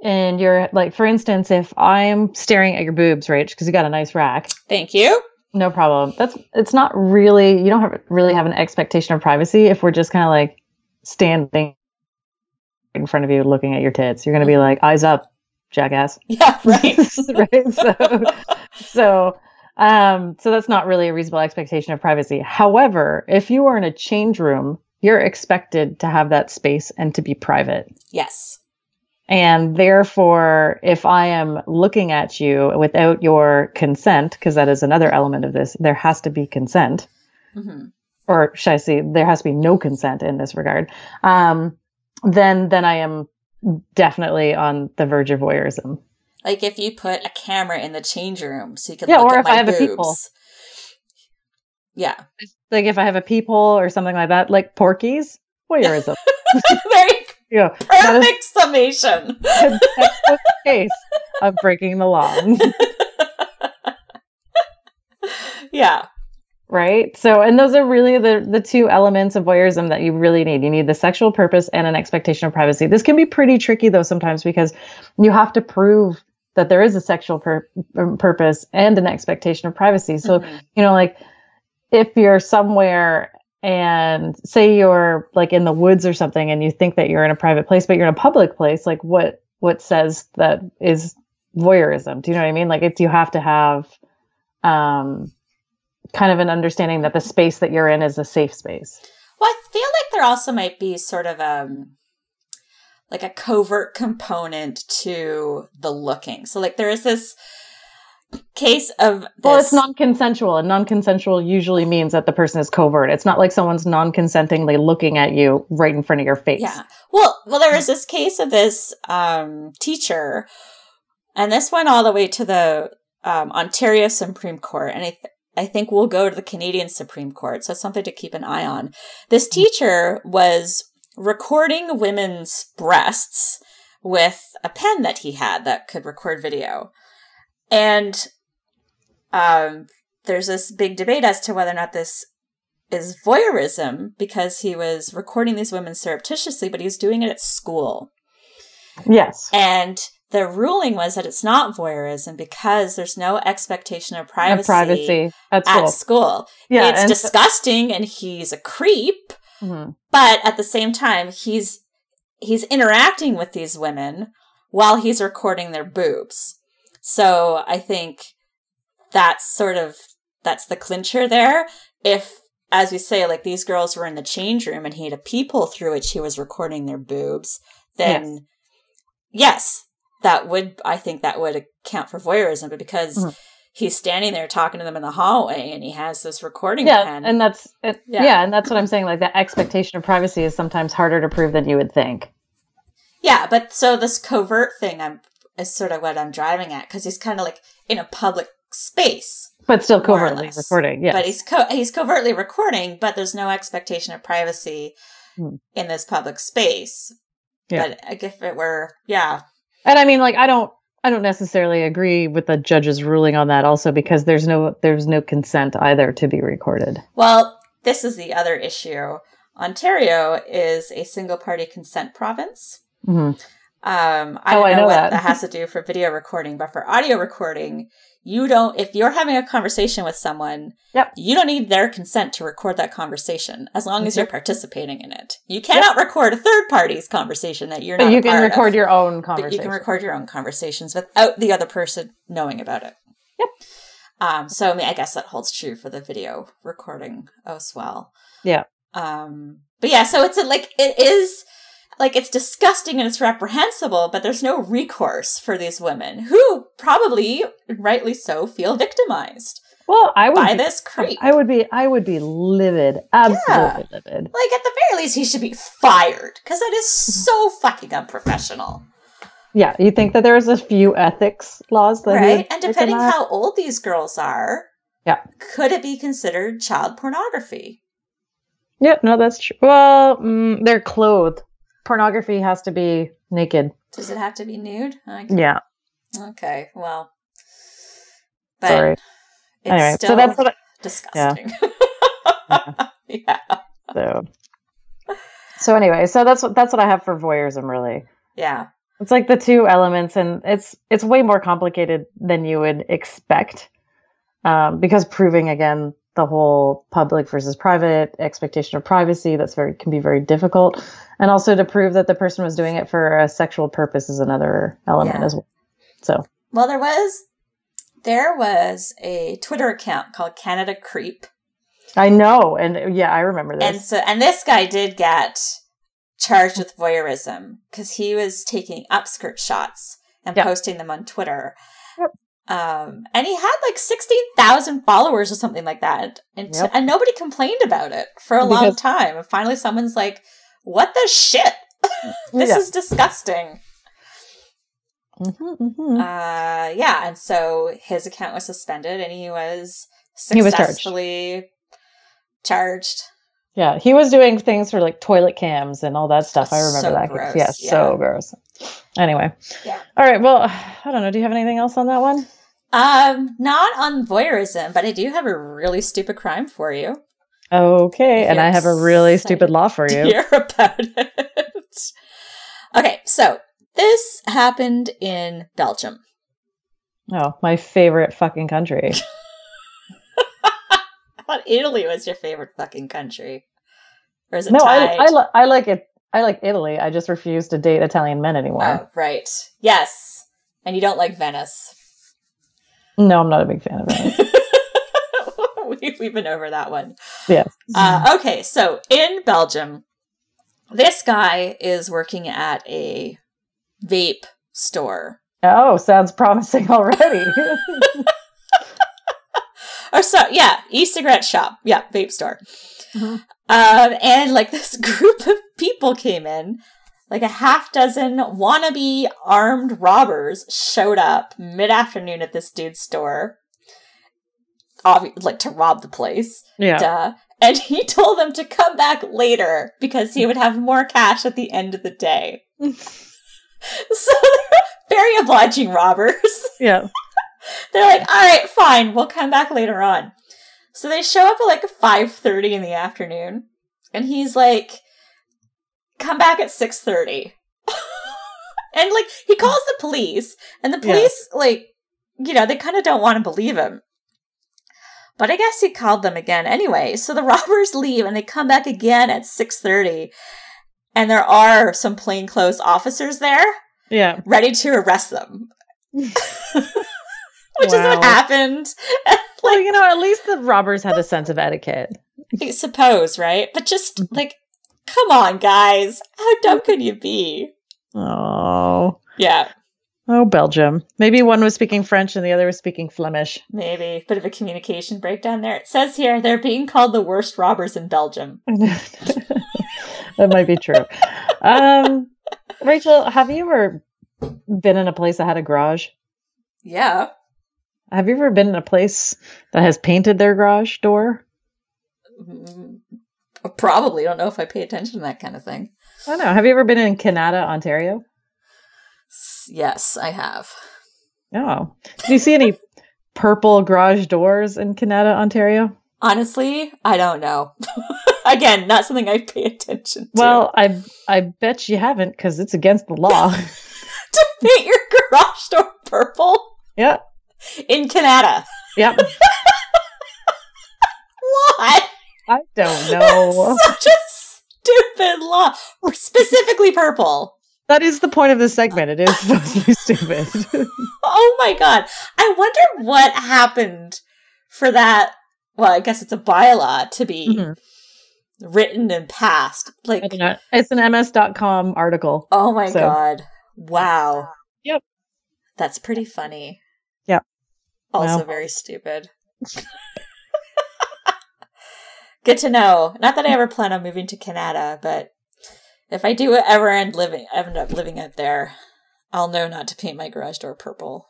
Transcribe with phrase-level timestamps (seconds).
[0.02, 3.84] and you're like, for instance, if I'm staring at your boobs, right, because you got
[3.84, 5.22] a nice rack, Thank you.
[5.54, 6.14] No problem.
[6.18, 9.92] That's it's not really you don't have really have an expectation of privacy if we're
[9.92, 10.62] just kind of like
[11.04, 11.76] standing
[12.94, 14.26] in front of you looking at your tits.
[14.26, 15.32] You're gonna be like, eyes up,
[15.72, 16.20] jackass.
[16.28, 16.98] Yeah, right.
[17.54, 17.74] right.
[17.74, 18.24] So
[18.74, 19.40] so
[19.78, 22.40] um so that's not really a reasonable expectation of privacy.
[22.40, 27.16] However, if you are in a change room, you're expected to have that space and
[27.16, 27.88] to be private.
[28.12, 28.59] yes.
[29.30, 35.10] And therefore, if I am looking at you without your consent, because that is another
[35.12, 37.08] element of this, there has to be consent,
[37.54, 37.86] hmm
[38.28, 40.92] or should I say, there has to be no consent in this regard.
[41.24, 41.78] Um,
[42.24, 43.28] then, then I am
[43.96, 46.00] definitely on the verge of voyeurism.
[46.46, 49.32] Like if you put a camera in the change room so you can Yeah, look
[49.32, 49.88] or at if my I have a boobs.
[49.90, 50.16] peephole.
[51.96, 52.16] Yeah.
[52.72, 55.40] Like if I have a peephole or something like that, like porkies,
[55.72, 56.16] voyeurism.
[56.94, 57.19] Very
[57.52, 59.38] yeah, is perfect summation.
[59.42, 60.90] the case
[61.42, 62.36] of breaking the law.
[65.72, 66.06] yeah.
[66.70, 70.44] right so and those are really the the two elements of voyeurism that you really
[70.44, 73.58] need you need the sexual purpose and an expectation of privacy this can be pretty
[73.58, 74.74] tricky though sometimes because
[75.18, 76.24] you have to prove
[76.56, 80.62] that there is a sexual pur- um, purpose and an expectation of privacy so Mhm.
[80.76, 81.18] you know like
[81.92, 83.32] if you're somewhere
[83.62, 87.32] and say you're like in the woods or something and you think that you're in
[87.32, 91.16] a private place but you're in a public place like what what says that is
[91.56, 92.22] voyeurism?
[92.22, 92.68] Do you know what i mean?
[92.68, 93.88] Like it's you have to have
[94.64, 95.32] um
[96.14, 99.00] kind of an understanding that the space that you're in is a safe space.
[99.40, 101.92] Well, I feel like there also might be sort of um
[103.12, 106.46] like a covert component to the looking.
[106.46, 107.36] So like there is this
[108.56, 113.10] case of this, Well, it's non-consensual, and non-consensual usually means that the person is covert.
[113.10, 116.62] It's not like someone's non-consentingly looking at you right in front of your face.
[116.62, 116.84] Yeah.
[117.12, 120.48] Well, well, there was this case of this um, teacher,
[121.36, 122.92] and this went all the way to the
[123.24, 127.32] um, Ontario Supreme Court, and I, th- I think we'll go to the Canadian Supreme
[127.32, 127.64] Court.
[127.64, 128.94] So it's something to keep an eye on.
[129.30, 130.84] This teacher was
[131.18, 133.60] recording women's breasts
[134.02, 136.92] with a pen that he had that could record video,
[137.72, 138.28] and
[139.32, 139.88] um,
[140.26, 142.26] there's this big debate as to whether or not this
[142.92, 147.40] is voyeurism because he was recording these women surreptitiously, but he was doing it at
[147.40, 148.12] school.
[149.06, 149.50] Yes.
[149.54, 150.00] And
[150.32, 155.32] the ruling was that it's not voyeurism because there's no expectation of privacy, Of privacy
[155.52, 155.88] at at school.
[155.88, 156.48] school.
[156.70, 159.96] Yeah, it's and- disgusting and he's a creep, Mhm.
[160.12, 161.80] but at the same time he's
[162.42, 164.32] he's interacting with these women
[164.72, 166.59] while he's recording their boobs.
[167.02, 168.20] So I think
[169.12, 169.96] that's sort of
[170.44, 171.68] that's the clincher there.
[172.04, 172.40] If
[172.72, 175.18] as we say, like these girls were in the change room and he had a
[175.18, 177.60] peephole through which he was recording their boobs,
[177.98, 178.46] then
[179.32, 179.86] yes,
[180.24, 183.38] that would I think that would account for voyeurism, but because Mhm.
[183.74, 187.04] he's standing there talking to them in the hallway and he has this recording Yeah,
[187.06, 187.26] pen.
[187.26, 188.24] and that's it, Yeah.
[188.24, 188.44] yeah.
[188.44, 189.06] and that's what I'm saying.
[189.06, 192.32] Like the expectation of privacy is sometimes harder to prove than you would think.
[193.22, 195.22] Yeah, but so this covert thing I'm
[195.60, 198.48] is sort of what I'm driving at because he's kind of like in a public
[198.72, 201.04] space, But still covertly recording.
[201.04, 201.12] Yeah.
[201.14, 204.94] but he's co- he's covertly recording, but there's no expectation of privacy
[205.36, 205.56] Hmm.
[205.76, 207.14] in this public space.
[207.70, 207.96] Yeah.
[208.10, 209.42] But if it were, yeah,
[209.86, 210.72] And I mean, like, I don't,
[211.04, 213.64] I don't necessarily agree with the judge's ruling on that.
[213.64, 217.00] Also, because there's no, there's no consent either to be recorded.
[217.16, 219.18] Well, this is the other issue.
[219.58, 222.82] Ontario is a single party consent province.
[223.06, 223.32] hmm
[223.82, 225.12] Um, I Oh, don't I know, know what that.
[225.12, 227.90] that has to do for video recording, but for audio recording,
[228.24, 231.14] you don't, if you're having a conversation with someone, Yep.
[231.16, 235.14] you don't need their consent to record that conversation as long as you're participating in
[235.14, 235.36] it.
[235.48, 238.76] You cannot record a third party's conversation that you're But not you can record of,
[238.76, 239.54] your own conversation.
[239.54, 242.96] you can record your own conversations without the other person knowing about it.
[243.40, 243.50] Yep.
[244.22, 248.12] Um, so I mean, I guess that holds true for the video recording as well.
[248.44, 248.64] Yeah.
[248.94, 251.46] Um, but yeah, so it's a, like it is
[252.00, 257.44] like it's disgusting and it's reprehensible, but there's no recourse for these women who probably,
[257.68, 261.18] rightly so, feel victimized well, I would by be, this creep.
[261.20, 264.30] I would be, I would be livid, absolutely livid.
[264.32, 268.84] like at the very least, he should be fired because that is so fucking unprofessional,
[269.56, 272.46] Yeah, you think that there's a few ethics laws that right?
[272.52, 274.66] And depending how old these girls are,
[275.08, 275.22] Yeah.
[275.56, 277.82] could it be considered child pornography?
[278.80, 279.58] Yeah, no, that's true.
[279.60, 281.42] Well, mm, they're clothed.
[281.90, 283.72] Pornography has to be naked.
[283.94, 284.96] Does it have to be nude?
[285.08, 285.26] Okay.
[285.36, 285.58] Yeah,
[286.22, 287.10] Okay, well,
[288.62, 288.92] but sorry.
[288.94, 289.02] it's
[289.66, 290.48] Anyway, still so that's what.
[290.50, 291.52] I, disgusting.
[293.08, 293.38] yeah.
[293.92, 294.24] so.
[295.58, 297.68] So anyway, so that's what that's what I have for voyeurism.
[297.68, 298.68] Really, Yeah.
[299.02, 303.68] it's like the two elements, and it's it's way more complicated than you would expect,
[304.46, 309.92] um, because proving again the whole public versus private expectation of privacy that's very can
[309.92, 310.84] be very difficult,
[311.20, 314.20] and also to prove that the person was doing it for a sexual purpose is
[314.20, 315.26] another element Yeah.
[315.26, 315.48] as well.
[316.02, 317.24] So Well, there was
[318.04, 321.26] there was a Twitter account called Canada Creep,
[321.98, 323.64] I know, and yeah, I remember this.
[323.70, 325.40] and so and this guy did get
[326.18, 330.44] charged with voyeurism because he was taking upskirt shots and Yeah.
[330.44, 331.56] posting them on Twitter.
[331.98, 332.12] Yep.
[332.50, 336.72] Um, and he had like sixteen thousand followers or something like that, and Yep.
[336.74, 339.18] and nobody complained about it for a long time.
[339.18, 340.24] And finally, someone's like,
[340.64, 341.54] "What the shit?
[342.34, 342.58] this Yeah.
[342.58, 343.60] is disgusting."
[345.20, 346.00] Mhm, mhm.
[346.00, 349.88] Uh, yeah, and so his account was suspended, and he was
[350.32, 350.68] He was charged.
[350.70, 351.50] successfully
[352.46, 353.02] charged.
[353.56, 356.54] Yeah, he was doing things for like toilet cams and all that stuff.
[356.54, 357.10] I remember So that.
[357.10, 357.70] gross, yeah, yeah.
[357.70, 358.34] so gross.
[358.98, 359.32] Anyway.
[359.66, 359.80] Yeah.
[359.98, 360.22] All right.
[360.22, 361.12] Well, I don't know.
[361.12, 362.26] Do you have anything else on that one?
[362.72, 366.96] Um, not on voyeurism, but I do have a really stupid crime for you.
[367.52, 368.28] Okay.
[368.28, 370.04] And I have a really stupid law for you.
[370.04, 371.92] hear about it.
[372.76, 373.40] Okay, so
[373.76, 376.00] this happened in Belgium.
[377.12, 378.92] Oh, my favorite fucking country.
[380.72, 383.46] I thought Italy was your favorite fucking country.
[384.32, 384.96] Or is it no, I?
[385.00, 385.88] I, li- I like it.
[386.14, 386.78] I like Italy.
[386.78, 388.64] I just refuse to date Italian men anymore.
[388.64, 389.28] Oh, right.
[389.60, 390.26] Yes.
[390.66, 391.74] And you don't like Venice.
[393.00, 394.36] No, I'm not a big fan of it.
[395.82, 396.96] we, we've been over that one.
[397.28, 397.48] yes.
[397.74, 399.86] Uh, okay, so in Belgium,
[400.72, 403.18] this guy is working at a
[403.86, 405.22] vape store.
[405.44, 407.26] oh, sounds promising already.
[409.94, 411.60] or so yeah, e-cigarette shop.
[411.64, 412.40] Yeah, vape store.
[412.94, 413.24] Mhm.
[413.48, 416.60] Um, and like this group of people came in,
[417.10, 423.38] like a half dozen wannabe armed robbers showed up mid afternoon at this dude's store,
[424.86, 426.44] obvi- like to rob the place.
[426.58, 426.78] Yeah.
[426.78, 427.14] Duh.
[427.42, 431.36] And he told them to come back later because he would have more cash at
[431.36, 432.44] the end of the day.
[432.60, 436.16] so they're very obliging robbers.
[436.60, 436.90] Yeah.
[437.72, 440.12] They're like, all right, fine, we'll come back later on.
[440.74, 443.46] So they show up at like 5.30 in the afternoon,
[443.94, 444.74] and he's like,
[446.00, 447.34] come back at 6.30.
[448.76, 450.94] and like, he calls the police, and the Yeah.
[450.94, 451.68] police, like,
[452.18, 453.82] you know, they kind of don't want to believe him.
[455.18, 456.96] But I guess he called them again anyway.
[456.96, 460.10] So the robbers leave, and they come back again at 6.30,
[460.96, 463.46] and there are some plainclothes officers there
[463.90, 464.22] Yeah.
[464.26, 465.50] ready to arrest them.
[465.94, 468.02] Which is what Wow.
[468.02, 468.68] happened.
[469.44, 471.98] Well, you know, at least the robbers had a sense of etiquette.
[472.42, 473.50] I suppose, right?
[473.54, 474.16] But just mm-hmm.
[474.16, 474.36] like,
[474.94, 476.02] come on, guys.
[476.18, 477.52] How dumb could you be?
[477.96, 479.00] Oh.
[479.18, 479.50] Yeah,
[480.12, 480.82] Oh, Belgium.
[480.98, 483.40] Maybe one was speaking French and the other was speaking Flemish.
[483.52, 484.04] maybe.
[484.08, 485.56] Bit of a communication breakdown there.
[485.58, 488.42] It says here they're being called the worst robbers in Belgium.
[488.48, 490.84] that might be true.
[491.42, 492.10] Um,
[492.66, 493.84] Rachel, have you ever
[494.48, 495.90] been in a place that had a garage?
[496.64, 497.10] Yeah.
[497.92, 499.16] Have you ever been in a place
[499.54, 501.24] that has painted their garage door?
[503.58, 504.04] Probably.
[504.04, 505.72] Don't know if I pay attention to that kind of thing.
[506.08, 506.34] I don't know.
[506.34, 508.04] Have you ever been in Kanata, Ontario?
[509.48, 510.50] Yes, I have.
[511.34, 511.76] Oh.
[512.06, 512.58] Do you see any
[513.14, 515.76] purple garage doors in Kanata, Ontario?
[516.02, 517.52] Honestly, I don't know.
[518.26, 520.10] Again, not something I pay attention to.
[520.14, 523.32] Well, I I bet you haven't because it's against the law.
[523.32, 526.98] to paint your garage door purple yeah.
[527.68, 528.46] in Canada.
[528.78, 529.00] Yep.
[531.58, 531.80] Why?
[532.30, 533.58] I don't know.
[533.66, 535.54] Such a stupid law.
[535.94, 537.36] Specifically purple.
[537.68, 538.90] That is the point of this segment.
[538.92, 540.68] It is supposed to be stupid.
[541.04, 541.86] Oh my god.
[542.18, 544.00] I wonder what happened
[544.50, 545.14] for that.
[545.56, 547.56] Well, I guess it's a bylaw to be Mhm.
[548.42, 549.72] written and passed.
[549.86, 550.36] Like, I don't know.
[550.54, 552.28] It's an MSN.com article.
[552.32, 553.24] oh my So- god.
[553.58, 554.30] Wow.
[554.64, 554.82] Yep.
[555.58, 556.62] That's pretty funny.
[557.08, 557.24] Yep.
[557.94, 558.24] Also Wow.
[558.24, 559.10] very stupid.
[562.24, 562.96] Good to know.
[563.00, 565.14] Not that I ever plan on moving to Canada, but
[565.90, 568.54] if I do ever end living end up living out there,
[569.12, 571.08] I'll know not to paint my garage door purple.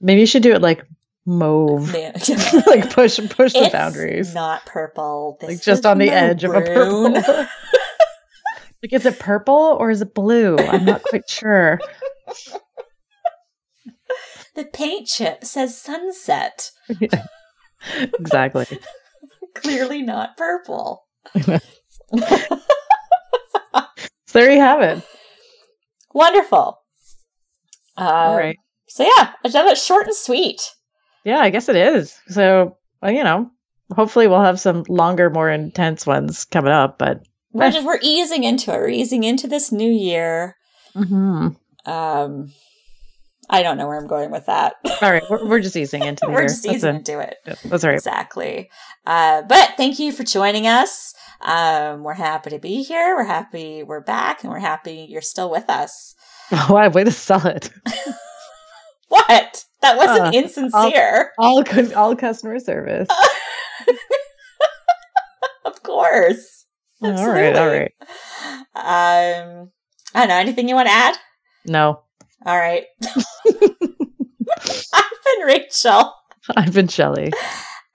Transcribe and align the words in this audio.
Maybe 0.00 0.20
you 0.20 0.26
should 0.26 0.42
do 0.42 0.52
it 0.52 0.62
like 0.62 0.84
mauve. 1.26 1.92
Like 2.66 2.90
push 2.90 3.18
push 3.30 3.52
the 3.52 3.64
It's 3.64 3.72
boundaries. 3.72 4.34
Not 4.34 4.64
purple. 4.66 5.36
This 5.40 5.50
like 5.50 5.62
just 5.62 5.86
on 5.86 5.98
the 5.98 6.06
maroon. 6.06 6.18
edge 6.18 6.44
of 6.44 6.54
a 6.54 6.60
purple. 6.60 7.12
like 8.82 8.92
is 8.92 9.06
it 9.06 9.18
purple 9.18 9.76
or 9.78 9.90
is 9.90 10.00
it 10.00 10.14
blue? 10.14 10.56
I'm 10.58 10.84
not 10.84 11.02
quite 11.02 11.28
sure. 11.28 11.80
The 14.54 14.64
paint 14.64 15.08
chip 15.08 15.44
says 15.44 15.80
sunset. 15.80 16.70
exactly. 18.18 18.66
Clearly 19.54 20.02
not 20.02 20.36
purple. 20.36 21.04
So 24.26 24.38
there 24.38 24.50
you 24.50 24.60
have 24.60 24.80
it. 24.80 25.02
Wonderful. 26.14 26.78
Uh, 27.98 28.00
All 28.00 28.36
right. 28.36 28.56
So 28.88 29.04
yeah, 29.04 29.32
another 29.44 29.76
short 29.76 30.06
and 30.06 30.16
sweet. 30.16 30.62
Yeah, 31.24 31.38
I 31.38 31.50
guess 31.50 31.68
it 31.68 31.76
is. 31.76 32.18
So, 32.28 32.76
well, 33.02 33.12
you 33.12 33.24
know, 33.24 33.50
hopefully 33.94 34.28
we'll 34.28 34.42
have 34.42 34.58
some 34.60 34.84
longer, 34.88 35.28
more 35.30 35.50
intense 35.50 36.06
ones 36.06 36.44
coming 36.44 36.72
up, 36.72 36.98
but 36.98 37.20
We're 37.52 37.70
just 37.70 37.86
we're 37.86 37.98
easing 38.02 38.44
into 38.44 38.72
it. 38.72 38.76
We're 38.78 38.88
easing 38.88 39.22
into 39.24 39.46
this 39.46 39.70
new 39.70 39.90
year. 39.90 40.56
Mhm. 40.96 41.56
Um, 41.86 42.52
I 43.50 43.62
don't 43.62 43.76
know 43.76 43.86
where 43.88 43.98
I'm 43.98 44.06
going 44.06 44.30
with 44.30 44.46
that. 44.46 44.74
all 45.02 45.10
right, 45.10 45.22
we're, 45.28 45.44
we're 45.46 45.60
just 45.60 45.76
easing 45.76 46.02
into 46.04 46.26
the 46.26 46.32
we're 46.32 46.42
just 46.48 46.64
easing 46.66 46.94
it. 46.94 46.98
into 47.08 47.18
it. 47.20 47.36
That's 47.64 47.84
all 47.84 47.90
right. 47.90 47.96
Exactly. 47.96 48.70
Uh, 49.06 49.42
but 49.42 49.74
thank 49.76 49.98
you 49.98 50.12
for 50.12 50.22
joining 50.24 50.66
us. 50.66 51.12
Um, 51.40 52.02
we're 52.04 52.14
happy 52.14 52.50
to 52.50 52.58
be 52.60 52.82
here. 52.84 53.16
We're 53.16 53.24
happy 53.24 53.82
we're 53.82 54.00
back, 54.00 54.42
and 54.44 54.52
we're 54.52 54.58
happy 54.60 55.06
you're 55.10 55.20
still 55.22 55.50
with 55.50 55.68
us. 55.68 56.14
Wow, 56.68 56.88
way 56.90 57.04
to 57.04 57.10
sell 57.10 57.46
it. 57.46 57.70
What? 59.08 59.64
That 59.82 59.96
wasn't 59.98 60.34
Uh, 60.34 60.38
insincere. 60.38 61.32
All 61.38 61.62
cu- 61.64 61.92
all 61.94 62.16
customer 62.16 62.58
service. 62.60 63.08
of 65.64 65.82
course. 65.82 66.64
all 67.02 67.10
right, 67.10 67.54
all 67.56 67.68
Absolutely. 67.68 67.78
right. 67.78 67.92
Um, 68.74 69.70
I 70.14 70.20
don't 70.20 70.28
know. 70.28 70.36
Anything 70.36 70.68
you 70.68 70.74
want 70.74 70.88
to 70.88 70.92
add? 70.94 71.16
No, 71.66 72.02
All 72.46 72.56
right. 72.58 72.84
Been 75.42 75.48
Rachel. 75.62 76.12
I've 76.56 76.72
been 76.72 76.88
Shelly. 76.88 77.32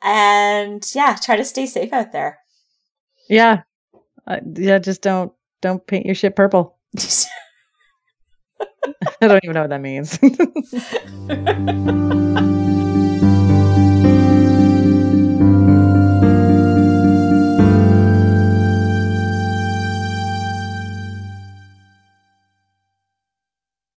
And 0.01 0.83
yeah, 0.93 1.15
try 1.15 1.35
to 1.35 1.45
stay 1.45 1.65
safe 1.65 1.91
out 1.91 2.11
there. 2.11 2.39
Yeah, 3.29 3.63
uh, 4.25 4.39
yeah. 4.55 4.79
Just 4.79 5.01
don't 5.01 5.33
don't 5.61 5.85
paint 5.85 6.05
your 6.05 6.15
shit 6.15 6.35
purple. 6.35 6.77
I 9.21 9.27
don't 9.27 9.43
even 9.43 9.53
know 9.53 9.61
what 9.61 9.69
that 9.69 9.81
means. 9.81 10.17